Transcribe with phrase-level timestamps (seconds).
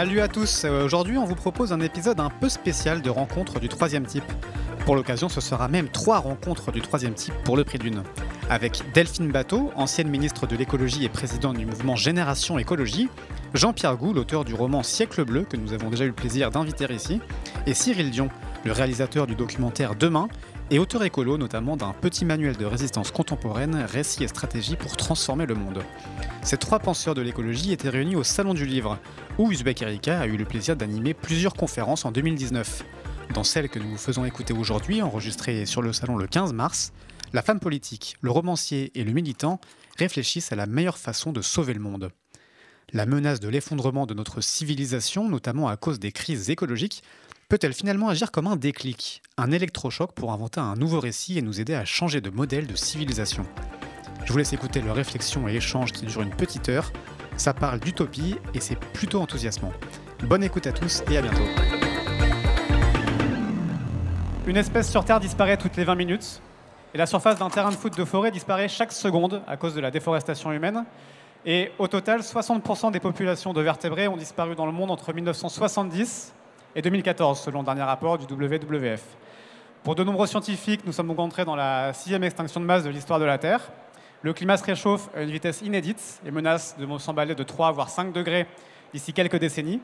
[0.00, 3.68] Salut à tous, aujourd'hui on vous propose un épisode un peu spécial de rencontres du
[3.68, 4.24] troisième type.
[4.86, 8.02] Pour l'occasion, ce sera même trois rencontres du troisième type pour le prix d'une.
[8.48, 13.10] Avec Delphine Bateau, ancienne ministre de l'écologie et présidente du mouvement Génération Écologie,
[13.52, 16.86] Jean-Pierre Gou, l'auteur du roman Siècle bleu, que nous avons déjà eu le plaisir d'inviter
[16.90, 17.20] ici,
[17.66, 18.30] et Cyril Dion,
[18.64, 20.28] le réalisateur du documentaire Demain,
[20.70, 25.44] et auteur écolo notamment d'un petit manuel de résistance contemporaine, récits et stratégies pour transformer
[25.44, 25.82] le monde.
[26.42, 28.98] Ces trois penseurs de l'écologie étaient réunis au Salon du Livre,
[29.40, 32.84] où Uzbek Erika a eu le plaisir d'animer plusieurs conférences en 2019.
[33.32, 36.92] Dans celle que nous vous faisons écouter aujourd'hui, enregistrée sur le salon le 15 mars,
[37.32, 39.58] la femme politique, le romancier et le militant
[39.96, 42.10] réfléchissent à la meilleure façon de sauver le monde.
[42.92, 47.02] La menace de l'effondrement de notre civilisation, notamment à cause des crises écologiques,
[47.48, 51.62] peut-elle finalement agir comme un déclic, un électrochoc pour inventer un nouveau récit et nous
[51.62, 53.46] aider à changer de modèle de civilisation?
[54.26, 56.92] Je vous laisse écouter leurs réflexions et échanges qui durent une petite heure.
[57.40, 59.72] Ça parle d'utopie et c'est plutôt enthousiasmant.
[60.24, 61.40] Bonne écoute à tous et à bientôt.
[64.46, 66.42] Une espèce sur Terre disparaît toutes les 20 minutes
[66.92, 69.80] et la surface d'un terrain de foot de forêt disparaît chaque seconde à cause de
[69.80, 70.84] la déforestation humaine.
[71.46, 76.34] Et au total, 60% des populations de vertébrés ont disparu dans le monde entre 1970
[76.76, 79.02] et 2014, selon le dernier rapport du WWF.
[79.82, 82.90] Pour de nombreux scientifiques, nous sommes donc entrés dans la sixième extinction de masse de
[82.90, 83.62] l'histoire de la Terre.
[84.22, 87.88] Le climat se réchauffe à une vitesse inédite et menace de s'emballer de 3 voire
[87.88, 88.46] 5 degrés
[88.92, 89.80] d'ici quelques décennies.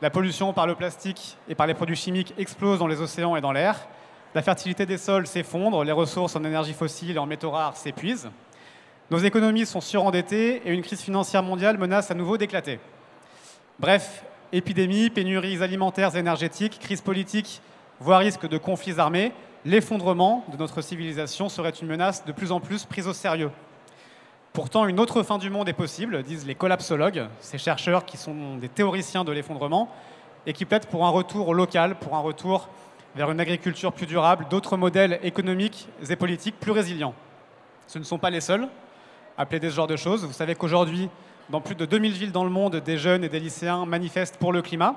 [0.00, 3.42] La pollution par le plastique et par les produits chimiques explose dans les océans et
[3.42, 3.86] dans l'air.
[4.34, 8.30] La fertilité des sols s'effondre, les ressources en énergie fossile et en métaux rares s'épuisent.
[9.10, 12.80] Nos économies sont surendettées et une crise financière mondiale menace à nouveau d'éclater.
[13.78, 17.60] Bref, épidémies, pénuries alimentaires et énergétiques, crise politique,
[18.00, 19.32] voire risque de conflits armés,
[19.64, 23.50] l'effondrement de notre civilisation serait une menace de plus en plus prise au sérieux.
[24.52, 28.56] Pourtant, une autre fin du monde est possible, disent les collapsologues, ces chercheurs qui sont
[28.56, 29.88] des théoriciens de l'effondrement
[30.46, 32.68] et qui plaident pour un retour au local, pour un retour
[33.14, 37.14] vers une agriculture plus durable, d'autres modèles économiques et politiques plus résilients.
[37.86, 38.68] Ce ne sont pas les seuls
[39.36, 40.24] à plaider ce genre de choses.
[40.24, 41.08] Vous savez qu'aujourd'hui,
[41.50, 44.52] dans plus de 2000 villes dans le monde, des jeunes et des lycéens manifestent pour
[44.52, 44.94] le climat.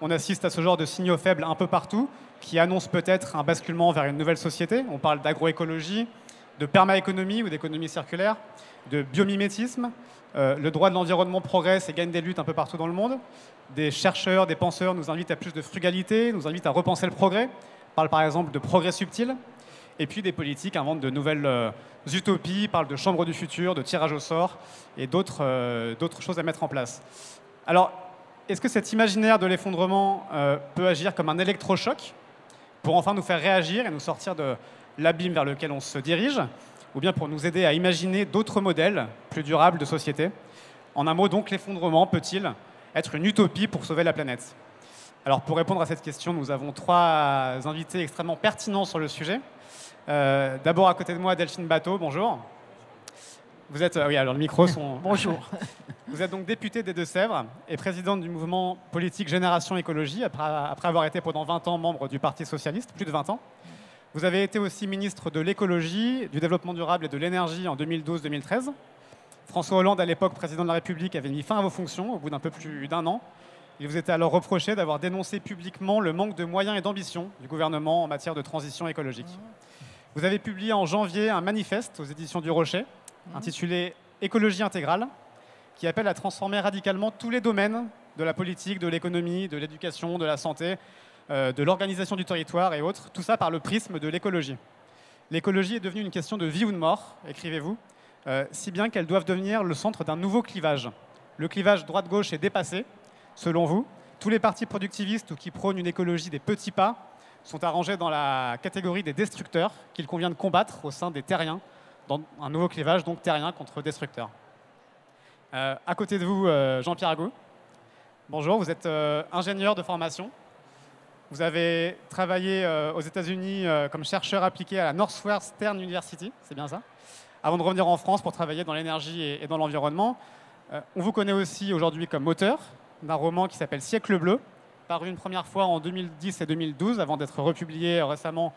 [0.00, 2.08] On assiste à ce genre de signaux faibles un peu partout,
[2.40, 4.84] qui annoncent peut-être un basculement vers une nouvelle société.
[4.90, 6.06] On parle d'agroécologie,
[6.58, 8.36] de permaéconomie ou d'économie circulaire,
[8.90, 9.90] de biomimétisme.
[10.36, 12.92] Euh, le droit de l'environnement progresse et gagne des luttes un peu partout dans le
[12.92, 13.18] monde.
[13.74, 17.12] Des chercheurs, des penseurs nous invitent à plus de frugalité, nous invitent à repenser le
[17.12, 17.48] progrès.
[17.92, 19.36] On parle par exemple de progrès subtil.
[19.98, 21.70] Et puis des politiques inventent de nouvelles euh,
[22.12, 24.56] utopies, parlent de chambres du futur, de tirage au sort
[24.96, 25.08] et
[25.40, 27.02] euh, d'autres choses à mettre en place.
[27.66, 27.92] Alors,
[28.48, 30.26] est-ce que cet imaginaire de l'effondrement
[30.74, 32.14] peut agir comme un électrochoc?
[32.82, 34.56] Pour enfin nous faire réagir et nous sortir de
[34.98, 36.40] l'abîme vers lequel on se dirige,
[36.94, 40.30] ou bien pour nous aider à imaginer d'autres modèles plus durables de société
[40.94, 42.52] En un mot, donc, l'effondrement peut-il
[42.94, 44.54] être une utopie pour sauver la planète?
[45.24, 49.40] Alors, pour répondre à cette question, nous avons trois invités extrêmement pertinents sur le sujet.
[50.08, 52.38] Euh, d'abord, à côté de moi, Delphine Bateau, bonjour.
[53.72, 54.96] Vous êtes, euh, oui, alors le micro sont.
[55.02, 55.38] bonjour.
[56.08, 60.88] Vous êtes donc députée des Deux-Sèvres et présidente du mouvement politique Génération Écologie, après, après,
[60.88, 63.38] avoir été pendant 20 ans membre du Parti Socialiste, plus de 20 ans.
[64.12, 68.72] Vous avez été aussi ministre de l'écologie, du développement durable et de l'énergie en 2012-2013.
[69.46, 72.18] François Hollande, à l'époque président de la République, avait mis fin à vos fonctions au
[72.18, 73.20] bout d'un peu plus d'un an.
[73.78, 77.46] Il vous était alors reproché d'avoir dénoncé publiquement le manque de moyens et d'ambition du
[77.46, 79.38] gouvernement en matière de transition écologique.
[80.16, 82.84] Vous avez publié en janvier un manifeste aux éditions du Rocher,
[83.26, 83.36] mmh.
[83.36, 85.08] intitulé Écologie intégrale,
[85.76, 87.88] qui appelle à transformer radicalement tous les domaines
[88.18, 90.76] de la politique, de l'économie, de l'éducation, de la santé,
[91.30, 94.56] euh, de l'organisation du territoire et autres, tout ça par le prisme de l'écologie.
[95.30, 97.78] L'écologie est devenue une question de vie ou de mort, écrivez-vous,
[98.26, 100.90] euh, si bien qu'elle doit devenir le centre d'un nouveau clivage.
[101.38, 102.84] Le clivage droite-gauche est dépassé,
[103.34, 103.86] selon vous.
[104.18, 107.10] Tous les partis productivistes ou qui prônent une écologie des petits pas
[107.42, 111.60] sont arrangés dans la catégorie des destructeurs qu'il convient de combattre au sein des terriens,
[112.10, 114.30] dans un nouveau clivage, donc terrien contre destructeur.
[115.54, 117.30] Euh, à côté de vous, euh, Jean-Pierre Agou.
[118.28, 120.28] Bonjour, vous êtes euh, ingénieur de formation.
[121.30, 122.66] Vous avez travaillé
[122.96, 126.82] aux États-Unis comme chercheur appliqué à la Northwestern University, c'est bien ça?
[127.44, 130.18] Avant de revenir en France pour travailler dans l'énergie et, et, dans l'environnement.
[130.72, 132.58] on vous connaît aussi aujourd'hui comme auteur
[133.04, 134.40] d'un roman qui s'appelle Siècle bleu,
[134.88, 138.52] paru une première fois en 2010 et 2012 avant d'être republié récemment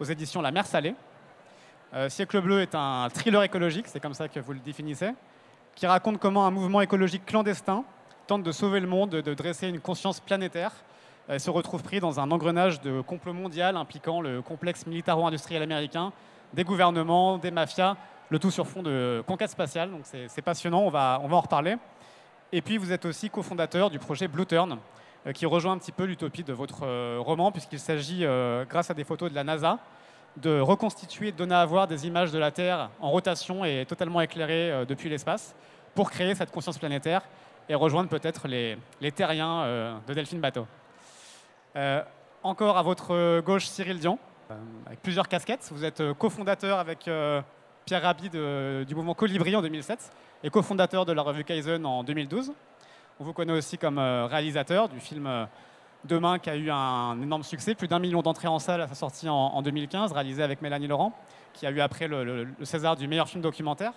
[0.00, 0.96] aux éditions La Mer Salée.
[1.94, 5.12] Euh, Siècle bleu est un thriller écologique, c'est comme ça que vous le définissez,
[5.74, 7.84] qui raconte comment un mouvement écologique clandestin
[8.26, 10.72] tente de sauver le monde, de dresser une conscience planétaire
[11.28, 16.12] euh, se retrouve pris dans un engrenage de complot mondial impliquant le complexe militaro-industriel américain,
[16.54, 17.96] des gouvernements, des mafias,
[18.30, 19.90] le tout sur fond de conquête spatiale.
[19.90, 21.76] Donc c'est passionnant, on va, on va en reparler.
[22.52, 24.78] Et puis vous êtes aussi cofondateur du projet Blue Turn,
[25.26, 26.86] euh, qui rejoint un petit peu l'utopie de votre
[27.18, 28.24] roman, puisqu'il s'agit,
[28.68, 29.78] grâce à des photos de la NASA,
[30.36, 34.20] de reconstituer, de donner à voir des images de la Terre en rotation et totalement
[34.20, 35.54] éclairées depuis l'espace,
[35.94, 37.22] pour créer cette conscience planétaire
[37.68, 38.76] et rejoindre peut-être les,
[39.12, 40.66] terriens de Delphine Bateau.
[41.76, 42.02] Euh,
[42.42, 44.18] encore à votre gauche, Cyril Dion,
[44.50, 44.54] euh,
[44.86, 45.68] avec plusieurs casquettes.
[45.72, 47.10] Vous êtes euh, cofondateur avec
[47.84, 50.10] Pierre Rabhi du mouvement Colibri en 2007
[50.42, 52.52] et cofondateur de la revue Kaizen en 2012.
[53.20, 55.46] On vous connaît aussi comme réalisateur du film
[56.06, 58.94] Demain qui a eu un énorme succès, plus d'un million d'entrées en salle à sa
[58.94, 61.12] sortie en, 2015, réalisé avec Mélanie Laurent,
[61.52, 63.92] qui a eu après le, César du meilleur film documentaire.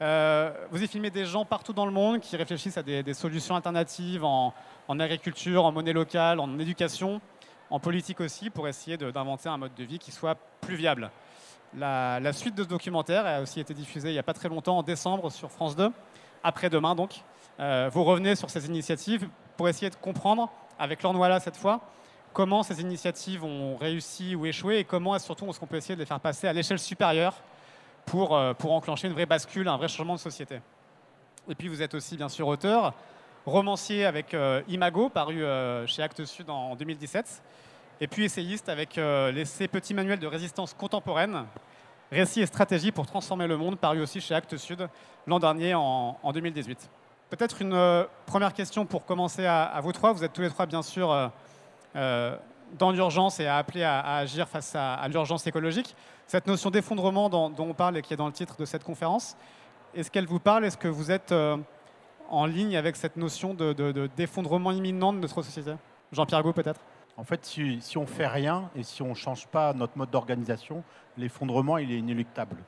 [0.00, 4.24] vous y filmez des gens partout dans le monde qui réfléchissent à des, solutions alternatives
[4.24, 4.54] en,
[4.88, 7.20] en agriculture, en monnaie locale, en éducation,
[7.70, 11.10] en politique aussi, pour essayer d'inventer un mode de vie qui soit plus viable.
[11.76, 14.78] La, suite de ce documentaire a aussi été diffusée il n'y a pas très longtemps,
[14.78, 15.90] en décembre, sur France 2,
[16.42, 17.22] après-demain donc.
[17.60, 21.80] Euh, vous revenez sur ces initiatives pour essayer de comprendre, avec Lornois cette fois,
[22.32, 26.00] comment ces initiatives ont réussi ou échoué et comment surtout est-ce qu'on peut essayer de
[26.00, 27.34] les faire passer à l'échelle supérieure
[28.06, 30.60] pour, euh, pour enclencher une vraie bascule, un vrai changement de société?
[31.48, 32.94] Et puis vous êtes aussi bien sûr auteur,
[33.46, 37.42] romancier avec euh, Imago, paru euh, chez Actes Sud en 2017,
[38.00, 41.44] et puis essayiste avec euh, l'essai Petit manuel de résistance contemporaine,
[42.10, 44.88] récit et stratégie pour transformer le monde, paru aussi chez Actes Sud
[45.26, 46.88] l'an dernier en, 2018.
[47.36, 50.12] Peut-être une première question pour commencer à, vous trois.
[50.12, 51.32] Vous êtes tous les trois bien sûr
[51.92, 55.96] dans l'urgence et à appeler à, agir face à, l'urgence écologique.
[56.28, 59.36] Cette notion d'effondrement dont, on parle et qui est dans le titre de cette conférence,
[59.96, 60.64] est-ce qu'elle vous parle?
[60.64, 61.34] Est-ce que vous êtes
[62.30, 65.72] en ligne avec cette notion d'effondrement de, imminent de notre société?
[66.12, 66.80] Jean-Pierre Gaud, peut-être
[67.16, 70.84] En fait, si, on fait rien et si on ne change pas notre mode d'organisation,
[71.18, 72.58] l'effondrement, il est inéluctable.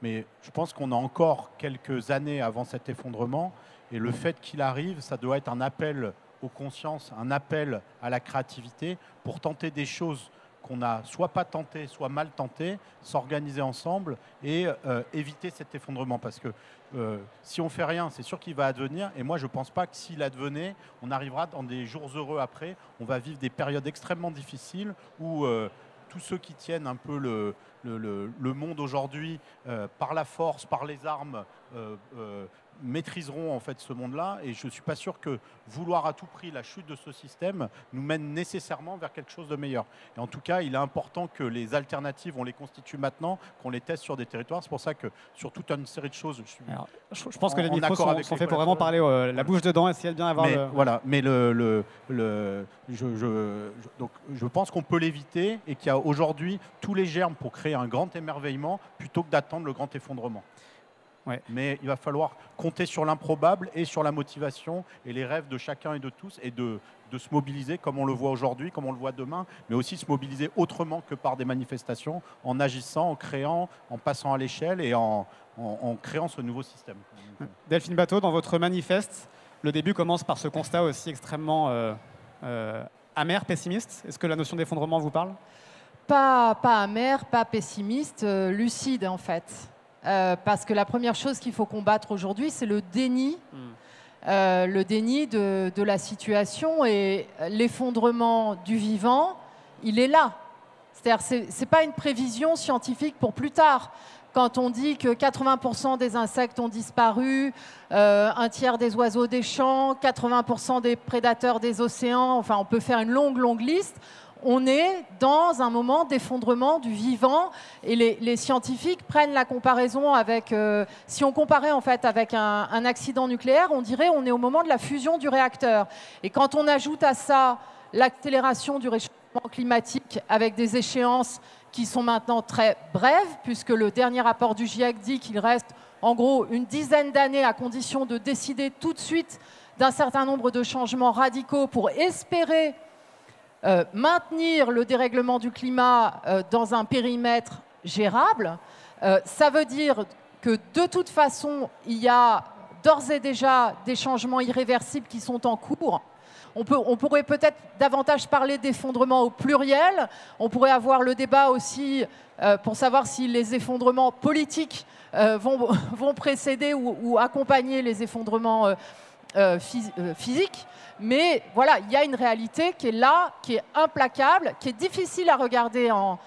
[0.00, 3.52] Mais je pense qu'on a encore quelques années avant cet effondrement
[3.92, 6.12] et le fait qu'il arrive, ça doit être un appel
[6.42, 10.30] aux consciences, un appel à la créativité pour tenter des choses
[10.62, 16.18] qu'on n'a soit pas tenté, soit mal tenté, s'organiser ensemble et euh, éviter cet effondrement.
[16.18, 16.52] Parce que
[16.94, 19.10] euh, si on fait rien, c'est sûr qu'il va advenir.
[19.16, 22.38] Et moi, je ne pense pas que s'il advenait, on arrivera dans des jours heureux
[22.38, 22.76] après.
[23.00, 25.68] On va vivre des périodes extrêmement difficiles où euh,
[26.08, 27.54] tous ceux qui tiennent un peu le,
[27.84, 29.40] le, monde aujourd'hui
[29.98, 31.42] par la force, par les armes,
[32.82, 34.38] maîtriseront en fait ce monde-là.
[34.42, 35.38] Et je ne suis pas sûr que
[35.68, 39.48] vouloir à tout prix la chute de ce système nous mène nécessairement vers quelque chose
[39.48, 39.84] de meilleur.
[40.16, 43.70] Et en tout cas, il est important que les alternatives, on les constitue maintenant, qu'on
[43.70, 44.62] les teste sur des territoires.
[44.62, 47.70] C'est pour ça que sur toute une série de choses, je, je, pense que les
[47.70, 50.46] micros sont, sont faits pour vraiment parler euh, la bouche dedans, essayer de bien avoir.
[50.46, 55.74] Mais, Voilà, mais le, le, le je, je, donc, je pense qu'on peut l'éviter et
[55.74, 59.66] qu'il y a aujourd'hui tous les germes pour créer un grand émerveillement plutôt que d'attendre
[59.66, 60.42] le grand effondrement.
[61.48, 65.58] Mais il va falloir compter sur l'improbable et sur la motivation et les rêves de
[65.58, 66.80] chacun et de tous et de,
[67.12, 69.96] de se mobiliser comme on le voit aujourd'hui, comme on le voit demain, mais aussi
[69.96, 74.80] se mobiliser autrement que par des manifestations, en agissant, en créant, en passant à l'échelle
[74.80, 75.26] et en,
[75.58, 76.96] en, créant ce nouveau système.
[77.68, 79.28] Delphine Bateau, dans votre manifeste,
[79.62, 81.94] le début commence par ce constat aussi extrêmement euh,
[82.42, 84.04] euh, amer, pessimiste.
[84.08, 85.34] Est-ce que la notion d'effondrement vous parle?
[86.06, 89.71] Pas, pas amer, pas pessimiste, euh, lucide en fait.
[90.04, 93.38] Euh, parce que la première chose qu'il faut combattre aujourd'hui, c'est le déni.
[93.52, 93.56] Hmm.
[94.28, 99.36] Euh, le déni de, la situation et l'effondrement du vivant,
[99.82, 100.34] il est là.
[100.92, 103.92] C'est-à-dire, ce n'est pas une prévision scientifique pour plus tard.
[104.32, 107.52] Quand on dit que 80% des insectes ont disparu,
[107.90, 112.80] euh, un tiers des oiseaux des champs, 80% des prédateurs des océans, enfin on peut
[112.80, 113.96] faire une longue, longue liste,
[114.44, 117.50] on est dans un moment d'effondrement du vivant
[117.82, 122.84] et les, scientifiques prennent la comparaison avec, euh, si on comparait en fait avec un,
[122.84, 125.86] accident nucléaire, on dirait on est au moment de la fusion du réacteur.
[126.22, 127.58] Et quand on ajoute à ça
[127.92, 134.20] l'accélération du réchauffement climatique avec des échéances qui sont maintenant très brèves, puisque le dernier
[134.20, 135.68] rapport du GIEC dit qu'il reste
[136.02, 139.38] en gros une dizaine d'années à condition de décider tout de suite
[139.78, 142.74] d'un certain nombre de changements radicaux pour espérer
[143.64, 148.58] euh, maintenir le dérèglement du climat euh, dans un périmètre gérable,
[149.04, 150.04] euh, ça veut dire
[150.40, 152.42] que de toute façon, il y a
[152.82, 156.02] d'ores et déjà des changements irréversibles qui sont en cours.
[156.56, 160.08] On, pourrait peut-être davantage parler d'effondrement au pluriel.
[160.40, 162.04] On pourrait avoir le débat aussi
[162.62, 168.74] pour savoir si les effondrements politiques vont, vont, précéder ou, ou, accompagner les effondrements
[170.16, 170.66] physique,
[171.02, 174.72] mais voilà, il y a une réalité qui est là, qui est implacable, qui est
[174.72, 176.18] difficile à regarder en,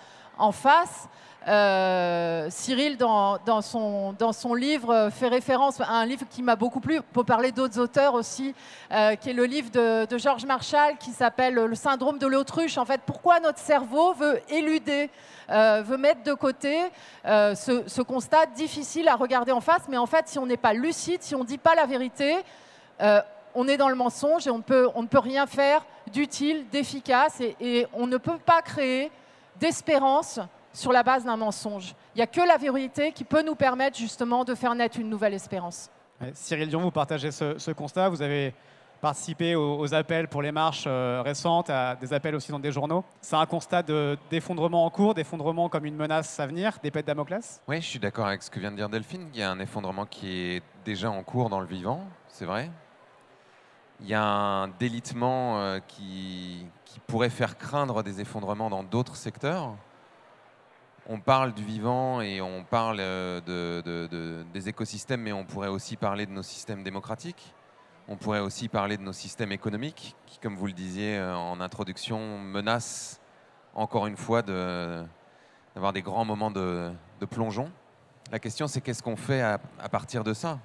[0.52, 1.08] face.
[1.48, 6.82] Euh, Cyril, dans, son, dans, son, livre, fait référence à un livre qui m'a beaucoup
[6.82, 8.54] plu, pour parler d'autres auteurs aussi,
[8.92, 12.78] euh, qui est le livre de, de George Marshall qui s'appelle Le syndrome de l'autruche.
[12.78, 15.10] En fait, pourquoi notre cerveau veut éluder,
[15.52, 16.80] euh, veut mettre de côté
[17.24, 20.74] ce, ce, constat difficile à regarder en face, mais en fait, si on n'est pas
[20.74, 22.44] lucide, si on ne dit pas la vérité,
[23.00, 27.42] on est dans le mensonge et on, peut, on ne peut rien faire d'utile, d'efficace,
[27.42, 29.12] et, et on ne peut pas créer
[29.60, 30.40] d'espérance
[30.74, 31.96] sur la base d'un mensonge.
[32.14, 35.10] Il n'y a que la vérité qui peut nous permettre justement de faire naître une
[35.10, 35.90] nouvelle espérance.
[36.34, 38.10] Cyril Dion, vous partagez ce, constat.
[38.10, 38.54] Vous avez
[39.02, 43.04] participé aux, appels pour les marches euh, récentes, à des appels aussi dans des journaux.
[43.22, 43.84] C'est un constat
[44.30, 47.62] d'effondrement en cours, d'effondrement comme une menace à venir, des pètes Damoclès?
[47.68, 49.28] Oui, je suis d'accord avec ce que vient de dire Delphine.
[49.34, 52.72] Il y a un effondrement qui est déjà en cours dans le vivant, c'est vrai.
[54.02, 56.68] Il y a un délitement euh, qui,
[57.08, 59.76] pourrait faire craindre des effondrements dans d'autres secteurs
[61.08, 66.26] on parle du vivant et on parle euh, des écosystèmes, mais on pourrait aussi parler
[66.26, 67.54] de nos systèmes démocratiques.
[68.08, 71.60] On pourrait aussi parler de nos systèmes économiques, qui, comme vous le disiez euh, en
[71.60, 73.20] introduction, menacent
[73.74, 76.92] encore une fois d'avoir des grands moments de,
[77.30, 77.72] plongeon.
[78.32, 80.60] La question, c'est qu'est-ce qu'on fait à, à, partir de ça?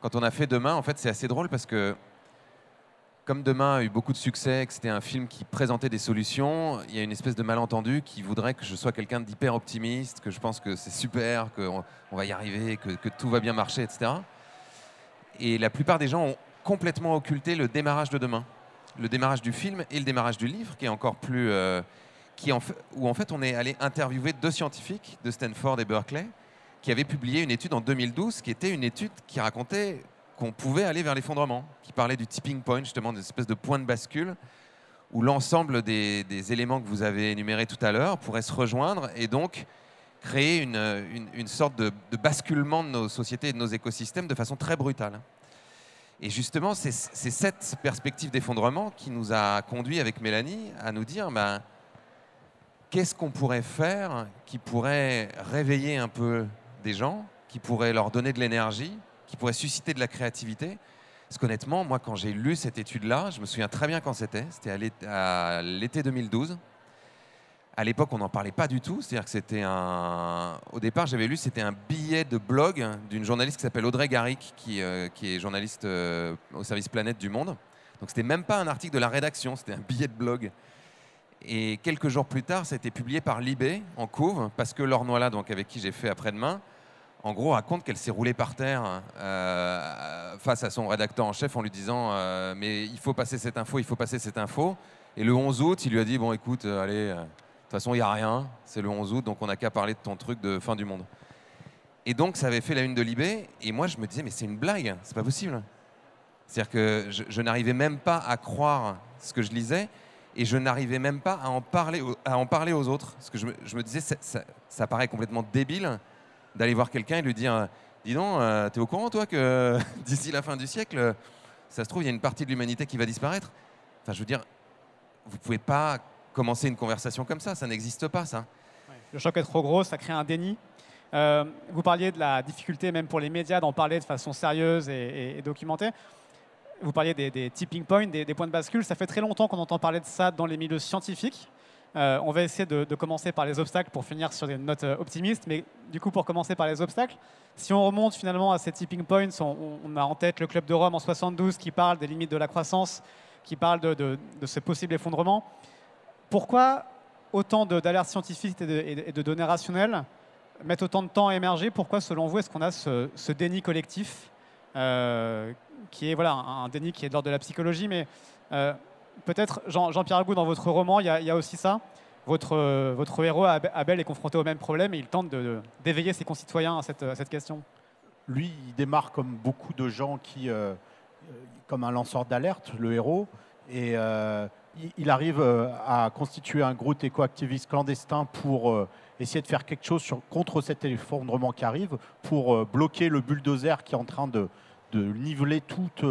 [0.00, 1.96] Quand on a fait demain, en fait, c'est assez drôle parce que
[3.26, 6.78] comme Demain a eu beaucoup de succès, que c'était un film qui présentait des solutions,
[6.88, 10.20] il y a une espèce de malentendu qui voudrait que je sois quelqu'un d'hyper optimiste,
[10.20, 13.82] que je pense que c'est super, qu'on va y arriver, que, tout va bien marcher,
[13.82, 14.12] etc.
[15.40, 18.44] Et la plupart des gens ont complètement occulté le démarrage de Demain,
[18.96, 21.50] le démarrage du film et le démarrage du livre, qui est encore plus...
[21.50, 21.82] Euh,
[22.36, 26.26] qui où en fait on est allé interviewer deux scientifiques de Stanford et Berkeley
[26.82, 30.02] qui avaient publié une étude en 2012 qui était une étude qui racontait
[30.36, 33.78] qu'on pouvait aller vers l'effondrement, qui parlait du tipping point, justement, d'une espèce de point
[33.78, 34.36] de bascule,
[35.12, 39.28] où l'ensemble des, éléments que vous avez énumérés tout à l'heure pourraient se rejoindre et
[39.28, 39.66] donc
[40.20, 44.76] créer une, sorte de, basculement de nos sociétés et de nos écosystèmes de façon très
[44.76, 45.20] brutale.
[46.20, 51.30] Et justement, c'est cette perspective d'effondrement qui nous a conduit avec Mélanie à nous dire
[51.30, 51.62] ben,
[52.90, 56.46] qu'est-ce qu'on pourrait faire qui pourrait réveiller un peu
[56.82, 60.78] des gens, qui pourrait leur donner de l'énergie, qui pourrait susciter de la créativité.
[61.28, 64.46] Parce qu'honnêtement, moi, quand j'ai lu cette étude-là, je me souviens très bien quand c'était.
[64.50, 66.56] C'était à l'été 2012.
[67.76, 69.02] À l'époque, on n'en parlait pas du tout.
[69.02, 70.58] C'est-à-dire que c'était un.
[70.72, 74.54] Au départ, j'avais lu, c'était un billet de blog d'une journaliste qui s'appelle Audrey Garrick,
[74.56, 77.56] qui, euh, qui est journaliste euh, au service Planète du Monde.
[78.00, 80.50] Donc, c'était même pas un article de la rédaction, c'était un billet de blog.
[81.42, 84.82] Et quelques jours plus tard, ça a été publié par Libé en couve, parce que
[84.82, 86.60] Laure donc avec qui j'ai fait après-demain,
[87.22, 91.56] en gros, raconte qu'elle s'est roulée par terre euh, face à son rédacteur en chef
[91.56, 94.76] en lui disant euh, Mais il faut passer cette info, il faut passer cette info.
[95.16, 97.94] Et le 11 août, il lui a dit Bon, écoute, euh, allez, de toute façon,
[97.94, 100.14] il n'y a rien, c'est le 11 août, donc on n'a qu'à parler de ton
[100.14, 101.04] truc de fin du monde.
[102.04, 104.30] Et donc, ça avait fait la une de Libé, et moi, je me disais Mais
[104.30, 105.62] c'est une blague, c'est pas possible.
[106.46, 109.88] C'est-à-dire que je, n'arrivais même pas à croire ce que je lisais,
[110.36, 113.14] et je n'arrivais même pas à en parler, à en parler aux autres.
[113.14, 115.98] Parce que je me, disais ça, ça paraît complètement débile
[116.56, 117.68] d'aller voir quelqu'un et lui dire
[118.06, 121.16] Dis donc, euh, t'es au courant, toi, que d'ici la fin du siècle,
[121.68, 123.50] ça se trouve, il y a une partie de l'humanité qui va disparaître?
[124.02, 124.44] Enfin, je veux dire,
[125.26, 125.98] vous pouvez pas
[126.32, 128.46] commencer une conversation comme ça, ça n'existe pas, ça.
[129.12, 130.56] Le choc est trop gros, ça crée un déni.
[131.14, 134.88] Euh, vous parliez de la difficulté, même pour les médias, d'en parler de façon sérieuse
[134.88, 135.90] et, documentée.
[136.80, 138.84] Vous parliez des, tipping points, des, des, points de bascule.
[138.84, 141.48] Ça fait très longtemps qu'on entend parler de ça dans les milieux scientifiques.
[141.96, 144.96] Euh, on va essayer de, commencer par les obstacles pour finir sur des notes euh,
[144.98, 145.44] optimistes.
[145.46, 147.16] Mais du coup, pour commencer par les obstacles,
[147.54, 150.74] si on remonte finalement à ces tipping points, on, a en tête le Club de
[150.74, 153.02] Rome en 72 qui parle des limites de la croissance,
[153.44, 155.44] qui parle de, ce possible effondrement.
[156.28, 156.84] Pourquoi
[157.32, 160.04] autant d'alertes scientifiques et, de, données rationnelles
[160.64, 161.70] mettent autant de temps à émerger?
[161.70, 164.30] Pourquoi, selon vous, est-ce qu'on a ce, déni collectif
[164.74, 165.52] euh,
[165.90, 168.06] qui est voilà, un, déni qui est de l'ordre de la psychologie, mais
[169.24, 171.80] peut-être, Jean-Pierre Agou, dans votre roman, il y, a aussi ça.
[172.26, 175.32] Votre, euh, votre héros, Abel, est confronté au même problème et il tente
[175.84, 177.62] d'éveiller ses concitoyens à cette, question.
[178.28, 180.74] Lui, il démarre comme beaucoup de gens qui, euh,
[181.68, 183.28] comme un lanceur d'alerte, le héros,
[183.70, 184.48] et euh,
[184.98, 188.86] il arrive à constituer un groupe écoactiviste clandestin pour
[189.18, 193.94] essayer de faire quelque chose contre cet effondrement qui arrive, pour bloquer le bulldozer qui
[193.94, 194.48] est en train de,
[194.92, 196.04] de niveler toute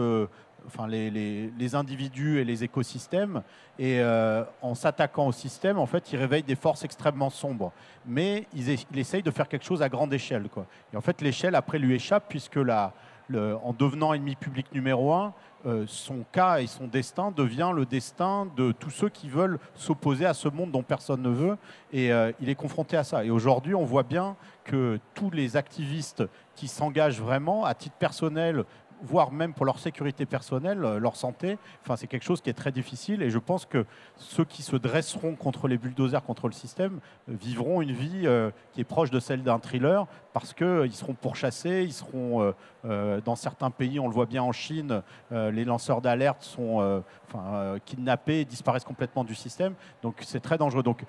[0.68, 3.42] enfin, les, individus et les écosystèmes.
[3.80, 7.72] Et euh, en s'attaquant au système, en fait, il réveille des forces extrêmement sombres.
[8.06, 10.50] Mais il, essaye de faire quelque chose à grande échelle.
[10.50, 10.66] Quoi.
[10.94, 15.34] Et en fait, l'échelle, après, lui échappe, puisque en devenant ennemi public numéro un,
[15.66, 20.28] euh, son cas et son destin devient le destin de tous ceux qui veulent s'opposer
[20.28, 21.58] à ce monde dont personne ne veut.
[21.92, 23.26] Et euh, il est confronté à ça.
[23.26, 26.24] Et aujourd'hui, on voit bien que tous les activistes
[26.56, 28.64] qui s'engagent vraiment à titre personnel,
[29.04, 32.54] voire même pour leur sécurité personnelle, euh, leur santé, enfin, c'est quelque chose qui est
[32.54, 33.22] très difficile.
[33.22, 33.86] Et je pense que
[34.18, 37.00] ceux qui se dresseront contre les bulldozers, contre le système,
[37.30, 41.14] euh, vivront une vie euh, qui est proche de celle d'un thriller parce qu'ils seront
[41.14, 46.44] pourchassés, ils seront dans certains pays, on le voit bien en Chine, les lanceurs d'alerte
[46.44, 49.76] sont enfin, kidnappés, disparaissent complètement du système.
[50.04, 50.84] Donc c'est très dangereux.
[50.84, 51.06] Donc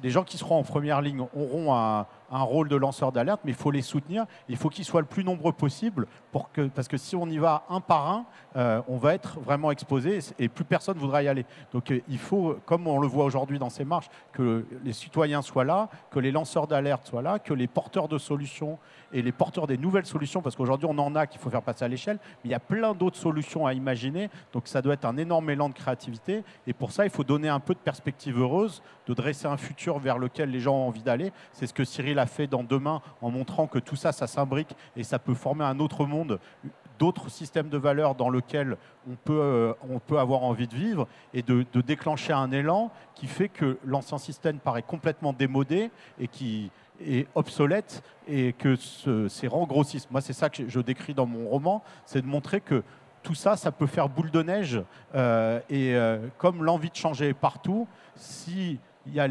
[0.00, 3.52] les gens qui seront en première ligne auront un, un rôle de lanceur d'alerte, mais
[3.52, 4.26] il faut les soutenir.
[4.48, 7.38] Il faut qu'ils soient le plus nombreux possible pour que, parce que si on y
[7.38, 11.22] va un par un, euh, on va être vraiment exposé et, plus personne ne voudra
[11.22, 11.46] y aller.
[11.72, 15.42] Donc euh, il faut, comme on le voit aujourd'hui dans ces marches, que les citoyens
[15.42, 18.78] soient là, que les lanceurs d'alerte soient là, que les porteurs de solutions
[19.12, 21.84] et les porteurs des nouvelles solutions, parce qu'aujourd'hui on en a qu'il faut faire passer
[21.84, 24.30] à l'échelle, mais il y a plein d'autres solutions à imaginer.
[24.52, 26.44] Donc ça doit être un énorme élan de créativité.
[26.66, 29.98] Et pour ça, il faut donner un peu de perspective heureuse, de dresser un futur
[29.98, 31.32] vers lequel les gens ont envie d'aller.
[31.52, 34.74] C'est ce que Cyril a fait dans Demain en montrant que tout ça, ça s'imbrique
[34.96, 36.38] et ça peut former un autre monde
[36.98, 38.76] d'autres systèmes de valeurs dans lesquels
[39.08, 42.90] on peut, euh, on peut avoir envie de vivre et de, de déclencher un élan
[43.14, 46.70] qui fait que l'ancien système paraît complètement démodé et qui
[47.04, 50.10] est obsolète et que ce- ces rangs grossissent.
[50.10, 52.82] Moi, c'est ça que je décris dans mon roman, c'est de montrer que
[53.22, 54.80] tout ça, ça peut faire boule de neige.
[55.14, 59.28] euh, et euh, comme l'envie de changer est partout, s'il y a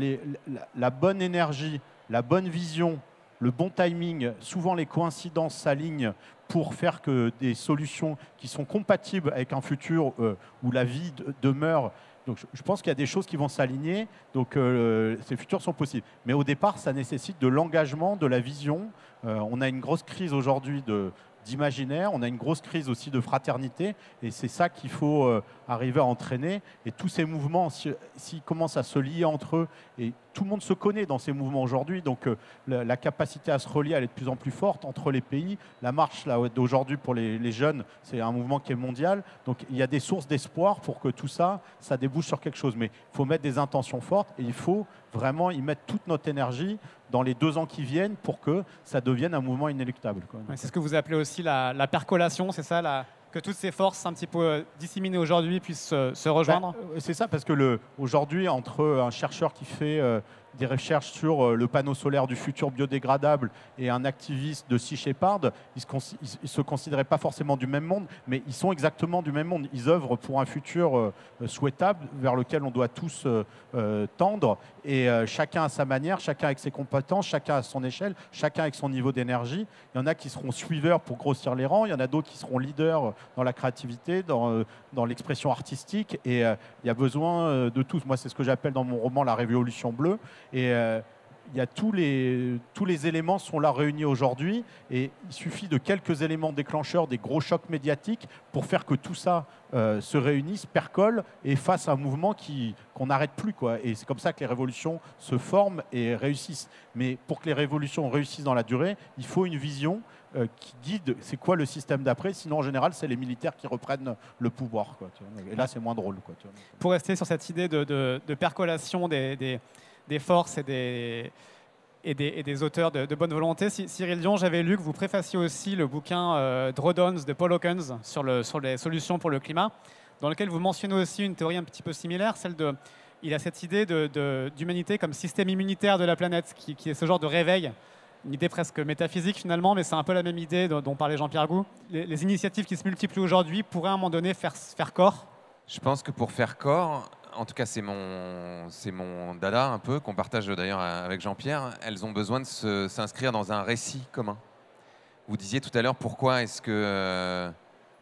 [0.75, 2.99] la, bonne énergie, la bonne vision,
[3.39, 6.13] le bon timing, souvent les coïncidences s'alignent
[6.47, 11.11] pour faire que des solutions qui sont compatibles avec un futur euh, où la vie
[11.11, 11.91] de- demeure.
[12.27, 15.61] Donc, je, pense qu'il y a des choses qui vont s'aligner, donc euh, ces futurs
[15.61, 16.05] sont possibles.
[16.25, 18.91] Mais au départ, ça nécessite de l'engagement, de la vision.
[19.25, 21.11] Euh, on a une grosse crise aujourd'hui de
[21.47, 25.41] d'imaginaire, on a une grosse crise aussi de fraternité, et c'est ça qu'il faut euh,
[25.67, 26.61] arriver à entraîner.
[26.85, 30.49] Et tous ces mouvements, si- s'ils commencent à se lier entre eux, et tout le
[30.49, 32.35] monde se connaît dans ces mouvements aujourd'hui, donc euh,
[32.67, 35.57] la, capacité à se relier, elle est de plus en plus forte entre les pays.
[35.81, 39.77] La marche d'aujourd'hui pour les, les jeunes, c'est un mouvement qui est mondial, donc il
[39.77, 42.75] y a des sources d'espoir pour que tout ça, ça débouche sur quelque chose.
[42.75, 46.27] Mais il faut mettre des intentions fortes, et il faut vraiment y mettre toute notre
[46.27, 46.77] énergie
[47.11, 50.21] dans les deux ans qui viennent pour que ça devienne un mouvement inéluctable.
[50.55, 53.71] c'est ce que vous appelez aussi la, la percolation, c'est ça la- Que toutes ces
[53.71, 56.71] forces un petit peu euh, disséminées aujourd'hui puissent se rejoindre?
[56.71, 60.21] Bah, euh, c'est ça, parce que aujourd'hui, entre un chercheur qui fait euh,
[60.57, 64.95] des recherches sur euh, le panneau solaire du futur biodégradable et un activiste de Sea
[64.95, 65.83] Shepherd, ils
[66.43, 69.67] ils se considéraient pas forcément du même monde, mais ils sont exactement du même monde.
[69.73, 73.27] Ils œuvrent pour un futur euh, euh, souhaitable vers lequel on doit tous
[74.17, 78.63] tendre, et chacun à sa manière, chacun avec ses compétences, chacun à son échelle, chacun
[78.63, 79.67] avec son niveau d'énergie.
[79.93, 82.07] Il y en a qui seront suiveurs pour grossir les rangs, il y en a
[82.07, 84.65] d'autres qui seront leaders dans la créativité, dans,
[85.05, 88.05] l'expression artistique, et il y a besoin de tous.
[88.05, 90.17] Moi, c'est ce que j'appelle dans mon roman la révolution bleue.
[90.53, 91.01] Et euh,
[91.53, 94.63] il y a tous les, tous les éléments sont là réunis aujourd'hui.
[94.91, 99.15] Et il suffit de quelques éléments déclencheurs, des gros chocs médiatiques, pour faire que tout
[99.15, 103.53] ça euh, se réunisse, percole et fasse un mouvement qui, qu'on n'arrête plus.
[103.53, 103.79] Quoi.
[103.83, 106.69] Et c'est comme ça que les révolutions se forment et réussissent.
[106.95, 110.01] Mais pour que les révolutions réussissent dans la durée, il faut une vision
[110.35, 112.33] euh, qui guide c'est quoi le système d'après.
[112.33, 114.97] Sinon, en général, c'est les militaires qui reprennent le pouvoir.
[115.49, 116.17] Et là, c'est moins drôle.
[116.79, 119.59] Pour rester sur cette idée de, percolation des-
[120.07, 121.31] des forces et des,
[122.03, 125.75] et des, auteurs de, bonne volonté, Cy- Cyril Dion, j'avais lu que vous préfaciez aussi
[125.75, 129.71] le bouquin euh, Drawdowns de Paul Hawkins sur, le, sur les solutions pour le climat,
[130.21, 132.73] dans lequel vous mentionnez aussi une théorie un petit peu similaire, celle de.
[133.23, 133.85] Il a cette idée
[134.55, 137.71] d'humanité comme système immunitaire de la planète, qui, qui est ce genre de réveil
[138.25, 141.47] une idée presque métaphysique finalement, mais c'est un peu la même idée dont, parlait Jean-Pierre
[141.47, 141.65] Gou.
[141.89, 145.27] Les, les initiatives qui se multiplient aujourd'hui pourraient à un moment donné faire, faire corps?
[145.67, 149.79] Je pense que pour faire corps, en tout cas c'est mon, c'est mon dada un
[149.79, 154.03] peu, qu'on partage d'ailleurs avec Jean-Pierre, elles ont besoin de se- s'inscrire dans un récit
[154.11, 154.37] commun.
[155.27, 157.51] Vous disiez tout à l'heure pourquoi est-ce que euh,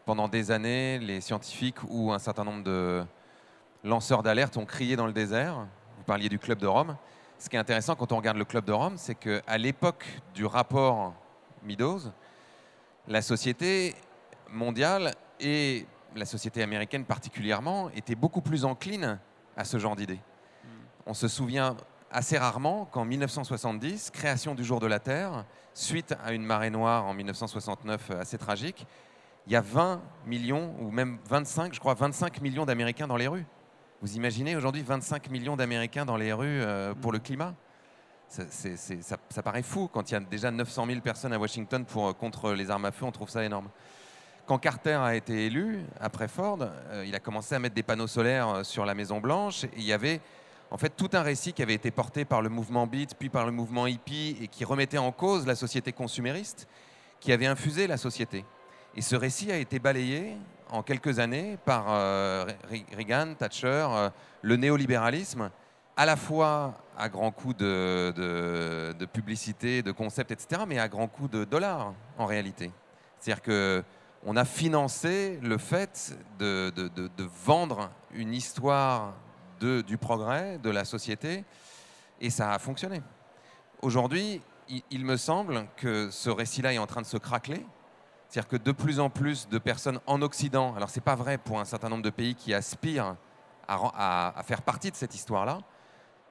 [0.05, 3.03] pendant des années, les scientifiques ou un certain nombre de
[3.83, 5.67] lanceurs d'alerte ont crié dans le désert?
[5.97, 6.95] Vous parliez du Club de Rome.
[7.37, 10.45] Ce qui est intéressant quand on regarde le Club de Rome, c'est qu'à l'époque du
[10.45, 11.13] rapport
[11.63, 11.99] Meadows,
[13.07, 13.95] la société
[14.49, 19.19] mondiale et la société américaine particulièrement était beaucoup plus encline
[19.57, 20.19] à ce genre d'idées.
[21.05, 21.75] On se souvient
[22.11, 27.05] assez rarement qu'en 1970, création du jour de la Terre, suite à une marée noire
[27.05, 28.85] en 1969 assez tragique,
[29.47, 33.27] il y a 20 millions, ou même 25, je crois, 25 millions d'Américains dans les
[33.27, 33.45] rues.
[34.01, 37.53] Vous imaginez aujourd'hui 25 millions d'Américains dans les rues euh, pour le climat?
[38.27, 41.33] Ça, c'est- c'est- ça- ça paraît fou quand il y a déjà 900 000 personnes
[41.33, 43.69] à Washington pour, euh, contre les armes à feu, on trouve ça énorme.
[44.45, 48.05] Quand Carter a été élu, après Ford, euh, il a commencé à mettre des panneaux
[48.05, 49.65] solaires euh, sur la Maison Blanche.
[49.75, 50.21] Il y avait
[50.69, 53.47] en fait tout un récit qui avait été porté par le mouvement Beat, puis par
[53.47, 56.67] le mouvement hippie, et qui remettait en cause la société consumériste,
[57.19, 58.45] qui avait infusé la société.
[58.95, 60.37] Et ce récit a été balayé
[60.69, 62.45] en quelques années par euh,
[62.95, 63.87] Reagan, Thatcher,
[64.43, 65.49] le néolibéralisme,
[65.97, 70.87] à la fois à grands coups de, de, de, publicité, de concepts, etc., mais à
[70.87, 72.71] grands coups de dollars en réalité.
[73.19, 73.83] C'est-à-dire que
[74.25, 76.73] on a financé le fait de,
[77.45, 79.13] vendre une histoire
[79.61, 81.45] du progrès, de la société,
[82.19, 83.01] et ça a fonctionné.
[83.81, 84.41] Aujourd'hui,
[84.89, 87.65] il, me semble que ce récit-là est en train de se craqueler.
[88.27, 91.37] C'est-à-dire que de plus en plus de personnes en Occident, alors ce n'est pas vrai
[91.37, 93.15] pour un certain nombre de pays qui aspirent
[93.67, 95.59] à, faire partie de cette histoire-là.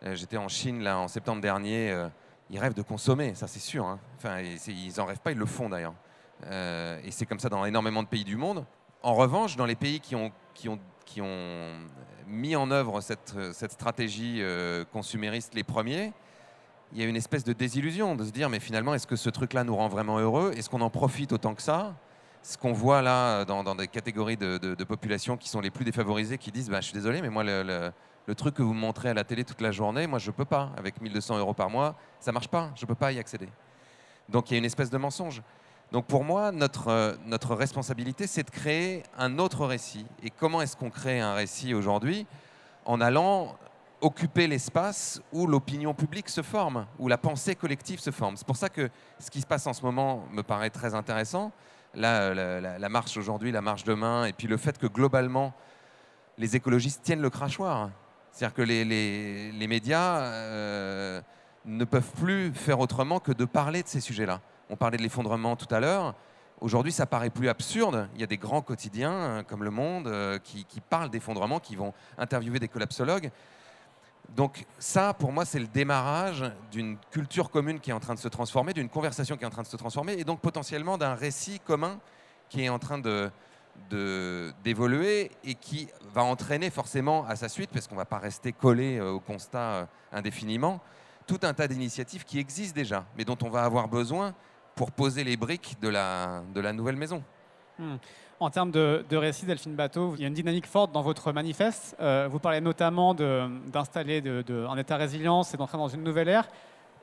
[0.02, 2.08] Euh, j'étais en Chine là, en septembre dernier, euh,
[2.50, 3.86] ils rêvent de consommer, ça c'est sûr.
[3.86, 4.00] Hein.
[4.16, 5.94] Enfin, ils n'en rêvent pas, ils le font d'ailleurs.
[6.46, 8.64] Euh, et c'est comme ça dans énormément de pays du monde.
[9.02, 10.32] En revanche, dans les pays qui ont,
[10.68, 11.70] ont
[12.26, 16.12] mis en œuvre cette, cette stratégie euh, consumériste les premiers,
[16.92, 19.28] il y a une espèce de désillusion de se dire mais finalement est-ce que ce
[19.28, 20.52] truc-là nous rend vraiment heureux?
[20.56, 21.94] Est-ce qu'on en profite autant que ça?
[22.42, 26.36] Ce qu'on voit là dans, des catégories de, de, population qui sont les plus défavorisées
[26.36, 27.92] qui disent bah, je suis désolé mais moi le,
[28.26, 30.44] le, truc que vous me montrez à la télé toute la journée, moi je peux
[30.44, 33.48] pas avec 1200 euros par mois, ça marche pas, je peux pas y accéder.
[34.28, 35.42] Donc il y a une espèce de mensonge.
[35.92, 40.06] Donc pour moi, notre, euh, notre responsabilité, c'est de créer un autre récit.
[40.22, 42.26] Et comment est-ce qu'on crée un récit aujourd'hui?
[42.84, 43.56] En allant
[44.04, 48.36] occuper l'espace où l'opinion publique se forme, où la pensée collective se forme.
[48.36, 51.52] C'est pour ça que ce qui se passe en ce moment me paraît très intéressant.
[51.94, 55.54] La, marche aujourd'hui, la marche demain, et puis le fait que globalement,
[56.36, 57.90] les écologistes tiennent le crachoir.
[58.30, 58.84] C'est-à-dire que les,
[59.52, 61.22] les, médias euh,
[61.64, 64.40] ne peuvent plus faire autrement que de parler de ces sujets-là.
[64.70, 66.14] On parlait de l'effondrement tout à l'heure.
[66.60, 68.08] Aujourd'hui, ça paraît plus absurde.
[68.14, 71.76] Il y a des grands quotidiens euh, comme Le Monde euh, qui, parlent d'effondrement, qui
[71.76, 73.30] vont interviewer des collapsologues.
[74.34, 78.18] Donc ça, pour moi, c'est le démarrage d'une culture commune qui est en train de
[78.18, 81.14] se transformer, d'une conversation qui est en train de se transformer, et donc potentiellement d'un
[81.14, 82.00] récit commun
[82.48, 83.30] qui est en train de,
[84.64, 88.52] d'évoluer et qui va entraîner forcément à sa suite, parce qu'on ne va pas rester
[88.52, 90.80] collé euh, au constat indéfiniment,
[91.26, 94.34] tout un tas d'initiatives qui existent déjà, mais dont on va avoir besoin
[94.74, 97.22] pour poser les briques de la, de la nouvelle maison.
[97.78, 97.96] Hmm.
[98.40, 101.32] En termes de, de récit, Delphine Bateau, il y a une dynamique forte dans votre
[101.32, 101.96] manifeste.
[102.00, 106.48] Euh, vous parlez notamment d'installer de, un état résilience et d'entrer dans une nouvelle ère.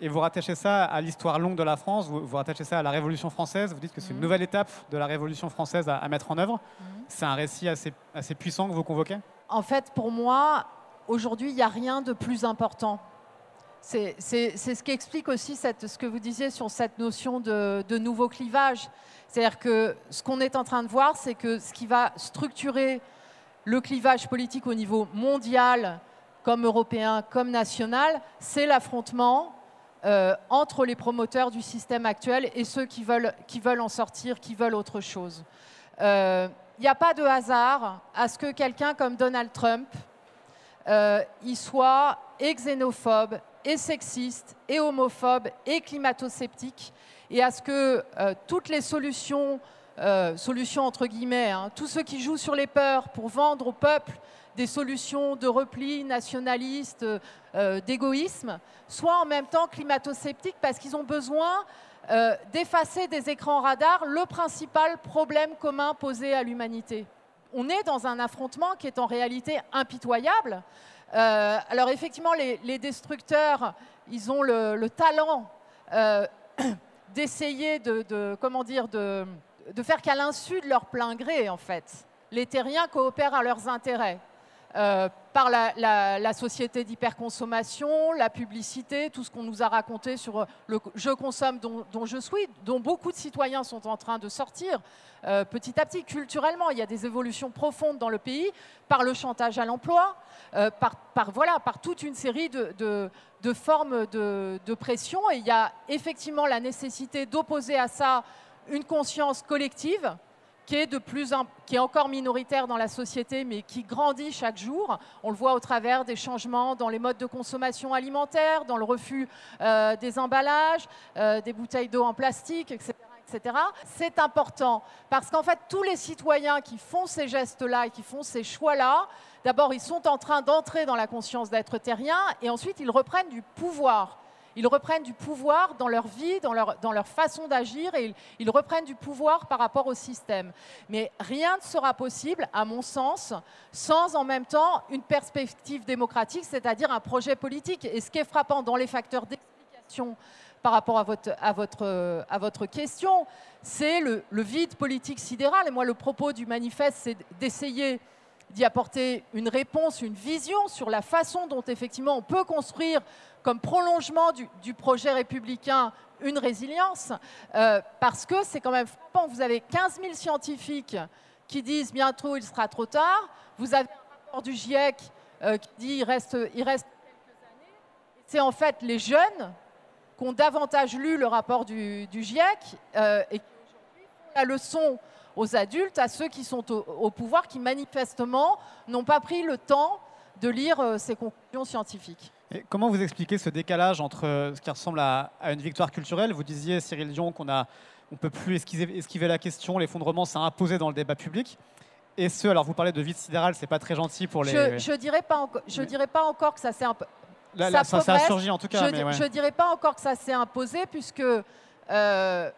[0.01, 2.83] Et vous rattachez ça à l'histoire longue de la France, vous, vous, rattachez ça à
[2.83, 4.21] la Révolution française, vous dites que c'est une hmm.
[4.21, 6.55] nouvelle étape de la Révolution française à, mettre en œuvre.
[6.79, 6.83] Hmm.
[7.07, 9.17] C'est un récit assez, assez puissant que vous convoquez?
[9.47, 10.65] En fait, pour moi,
[11.07, 12.99] aujourd'hui, il n'y a rien de plus important
[13.81, 18.89] c'est ce qui explique aussi ce que vous disiez sur cette notion de, nouveau clivage.
[19.27, 23.01] C'est-à-dire que ce qu'on est en train de voir, c'est que ce qui va structurer
[23.63, 25.99] le clivage politique au niveau mondial,
[26.43, 29.55] comme européen, comme national, c'est l'affrontement
[30.03, 33.33] euh, entre les promoteurs du système actuel et ceux qui veulent,
[33.79, 35.43] en sortir, qui veulent autre chose.
[35.99, 36.47] Il euh,
[36.79, 39.87] n'y a pas de hasard à ce que quelqu'un comme Donald Trump
[40.87, 46.93] euh, il soit et xénophobe, et sexiste, et homophobe, et climato-sceptique,
[47.29, 49.59] et à ce que euh, toutes les solutions,
[49.99, 53.71] euh, solutions entre guillemets, hein, tous ceux qui jouent sur les peurs pour vendre au
[53.71, 54.13] peuple
[54.55, 57.05] des solutions de repli nationaliste,
[57.87, 61.63] d'égoïsme, soient en même temps climato-sceptiques parce qu'ils ont besoin
[62.51, 67.05] d'effacer des écrans radars le principal problème commun posé à l'humanité
[67.53, 70.63] on est dans un affrontement qui est en réalité impitoyable.
[71.13, 73.73] Euh, alors effectivement, les, destructeurs,
[74.09, 75.49] ils ont le, talent
[75.93, 76.25] euh,
[77.13, 79.25] d'essayer de, comment dire, de,
[79.83, 84.19] faire qu'à l'insu de leur plein gré, en fait, les terriens coopèrent à leurs intérêts.
[84.75, 90.79] Euh, par la, société d'hyperconsommation, la publicité, tout ce qu'on nous a raconté sur le
[90.93, 94.81] je consomme dont, je suis, dont beaucoup de citoyens sont en train de sortir
[95.25, 96.03] euh, petit à petit.
[96.03, 98.51] Culturellement, il y a des évolutions profondes dans le pays
[98.89, 100.17] par le chantage à l'emploi,
[100.53, 103.09] euh, par, voilà, par toute une série de,
[103.41, 105.21] de formes de, pression.
[105.31, 108.23] Et il y a effectivement la nécessité d'opposer à ça
[108.67, 110.17] une conscience collective
[111.65, 114.97] qui est, encore minoritaire dans la société, mais qui grandit chaque jour.
[115.21, 118.85] On le voit au travers des changements dans les modes de consommation alimentaire, dans le
[118.85, 119.27] refus
[119.59, 122.93] euh, des emballages, euh, des bouteilles d'eau en plastique, etc.
[123.85, 128.23] C'est important parce qu'en fait, tous les citoyens qui font ces gestes-là et qui font
[128.23, 129.07] ces choix-là,
[129.43, 133.29] d'abord, ils sont en train d'entrer dans la conscience d'être terriens et ensuite, ils reprennent
[133.29, 134.20] du pouvoir.
[134.55, 138.15] Ils reprennent du pouvoir dans leur vie, dans leur, dans leur façon d'agir, et ils,
[138.39, 140.51] ils reprennent du pouvoir par rapport au système.
[140.89, 143.33] Mais rien ne sera possible, à mon sens,
[143.71, 147.85] sans en même temps une perspective démocratique, c'est-à-dire un projet politique.
[147.85, 150.15] Et ce qui est frappant dans les facteurs d'explication
[150.61, 153.25] par rapport à votre, à votre, à votre question,
[153.63, 155.67] c'est le, le vide politique sidéral.
[155.67, 157.99] Et moi, le propos du manifeste, c'est d'essayer
[158.51, 163.01] d'y apporter une réponse, une vision sur la façon dont effectivement on peut construire
[163.43, 167.11] comme prolongement du, projet républicain une résilience,
[167.55, 169.27] euh, parce que c'est quand même frappant.
[169.27, 170.97] Vous avez 15 000 scientifiques
[171.47, 173.29] qui disent bientôt il sera trop tard.
[173.57, 174.97] Vous avez un rapport du GIEC
[175.41, 176.85] euh, qui dit il reste, quelques années.
[178.27, 179.53] C'est en fait les jeunes
[180.17, 182.59] qui ont davantage lu le rapport du, GIEC
[182.95, 184.99] euh, et qui aujourd'hui la leçon
[185.35, 189.57] aux adultes, à ceux qui sont au, au pouvoir, qui manifestement n'ont pas pris le
[189.57, 189.99] temps
[190.41, 192.31] de lire euh, ces conclusions scientifiques.
[192.53, 195.91] Et comment vous expliquez ce décalage entre euh, ce qui ressemble à, à une victoire
[195.91, 196.33] culturelle?
[196.33, 197.67] Vous disiez, Cyril Dion, qu'on a,
[198.11, 201.57] on peut plus esquiver, esquiver la question, l'effondrement s'est imposé dans le débat public.
[202.17, 204.51] Et ce, alors vous parlez de vide sidéral, c'est pas très gentil pour les.
[204.51, 206.85] Je, je dirais pas je dirais pas encore que ça s'est
[207.57, 208.89] ça, ça a surgi en tout cas.
[208.89, 209.19] je ouais.
[209.19, 212.51] ne dirais pas encore que ça s'est imposé, puisque euh,